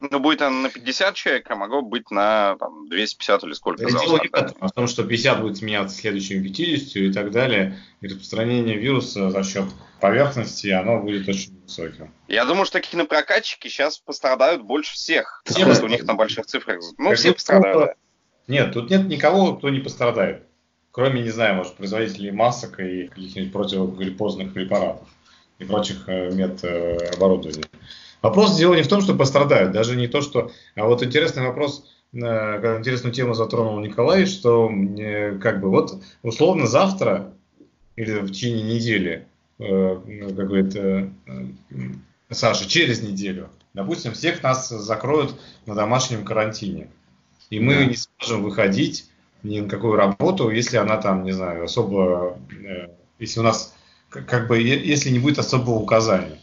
[0.00, 3.84] Ну, будет она на 50 человек, а могло быть на там, 250 или сколько.
[3.84, 7.12] Да, дело не в этом, а в том, что 50 будет сменяться следующими 50 и
[7.12, 7.78] так далее.
[8.00, 9.66] И распространение вируса за счет
[10.00, 12.14] поверхности, оно будет очень высоким.
[12.28, 15.42] Я думаю, что кинопрокатчики сейчас пострадают больше всех.
[15.44, 16.80] Все у них на больших цифрах.
[16.96, 17.92] Ну, все пострадают.
[18.48, 20.44] Нет, тут нет никого, кто не пострадает.
[20.92, 25.08] Кроме, не знаю, может, производителей масок и каких-нибудь противогриппозных препаратов
[25.60, 27.69] и прочих э, медоборудования.
[28.22, 30.50] Вопрос дело не в том, что пострадают, даже не то, что...
[30.74, 36.66] А вот интересный вопрос, э, интересную тему затронул Николай, что э, как бы вот условно
[36.66, 37.32] завтра
[37.96, 39.26] или в течение недели,
[39.58, 41.14] э, как говорит
[42.30, 45.34] Саша, через неделю, допустим, всех нас закроют
[45.66, 46.88] на домашнем карантине.
[47.48, 47.84] И мы да.
[47.86, 49.08] не сможем выходить
[49.42, 52.38] ни на какую работу, если она там, не знаю, особо,
[53.18, 53.74] если у нас,
[54.10, 56.38] как бы, если не будет особого указания.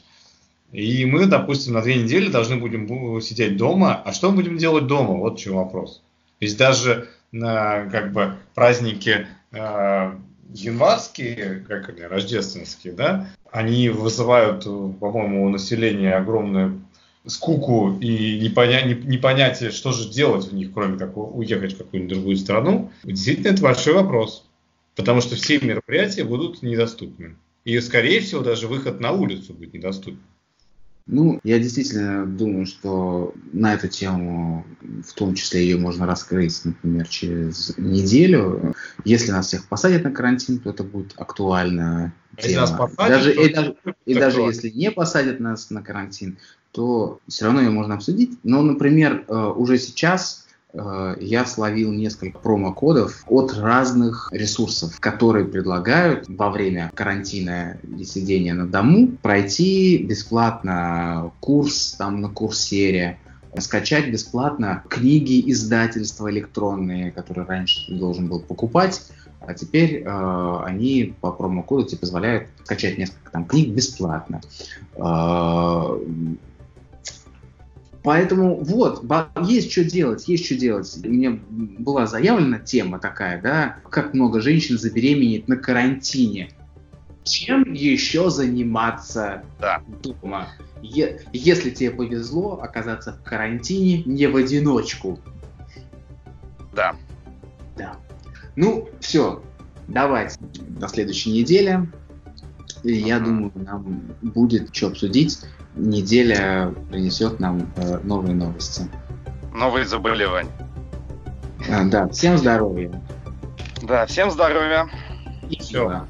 [0.71, 4.01] И мы, допустим, на две недели должны будем сидеть дома.
[4.03, 5.13] А что мы будем делать дома?
[5.13, 6.03] Вот в чем вопрос.
[6.39, 10.13] То есть даже на как бы праздники э,
[10.53, 16.81] январские, как они, рождественские, да, они вызывают, по-моему, у населения огромную
[17.25, 18.81] скуку и непоня...
[18.83, 22.91] непонятие, что же делать в них, кроме как уехать в какую-нибудь другую страну.
[23.03, 24.45] Действительно, это большой вопрос.
[24.95, 27.35] Потому что все мероприятия будут недоступны.
[27.65, 30.19] И, скорее всего, даже выход на улицу будет недоступен.
[31.07, 34.65] Ну, я действительно думаю, что на эту тему,
[35.05, 38.75] в том числе ее можно раскрыть, например, через неделю.
[39.05, 42.61] Если нас всех посадят на карантин, то это будет актуальная если тема.
[42.61, 46.37] Нас посадят, даже, то и, даже, и даже если не посадят нас на карантин,
[46.71, 48.37] то все равно ее можно обсудить.
[48.43, 50.46] Но, например, э, уже сейчас
[51.19, 58.67] я словил несколько промокодов от разных ресурсов, которые предлагают во время карантина и сидения на
[58.67, 63.17] дому пройти бесплатно курс там на курсере,
[63.59, 69.01] скачать бесплатно книги издательства электронные, которые раньше ты должен был покупать,
[69.39, 74.41] а теперь э, они по промокоду тебе позволяют скачать несколько там книг бесплатно.
[74.95, 75.99] Э,
[78.03, 79.03] Поэтому вот,
[79.43, 80.97] есть что делать, есть что делать.
[81.03, 86.51] У меня была заявлена тема такая, да, как много женщин забеременеет на карантине.
[87.23, 89.81] Чем еще заниматься да.
[90.01, 90.47] дома?
[90.81, 95.19] Е- если тебе повезло оказаться в карантине не в одиночку.
[96.73, 96.95] Да.
[97.75, 97.97] Да.
[98.55, 99.43] Ну, все.
[99.87, 101.89] Давайте до следующей недели.
[102.83, 105.39] И я думаю, нам будет что обсудить
[105.77, 108.89] неделя принесет нам э, новые новости.
[109.53, 110.51] Новые заболевания.
[111.69, 113.01] А, да, всем здоровья.
[113.81, 114.87] Да, всем здоровья.
[115.49, 116.05] И Все.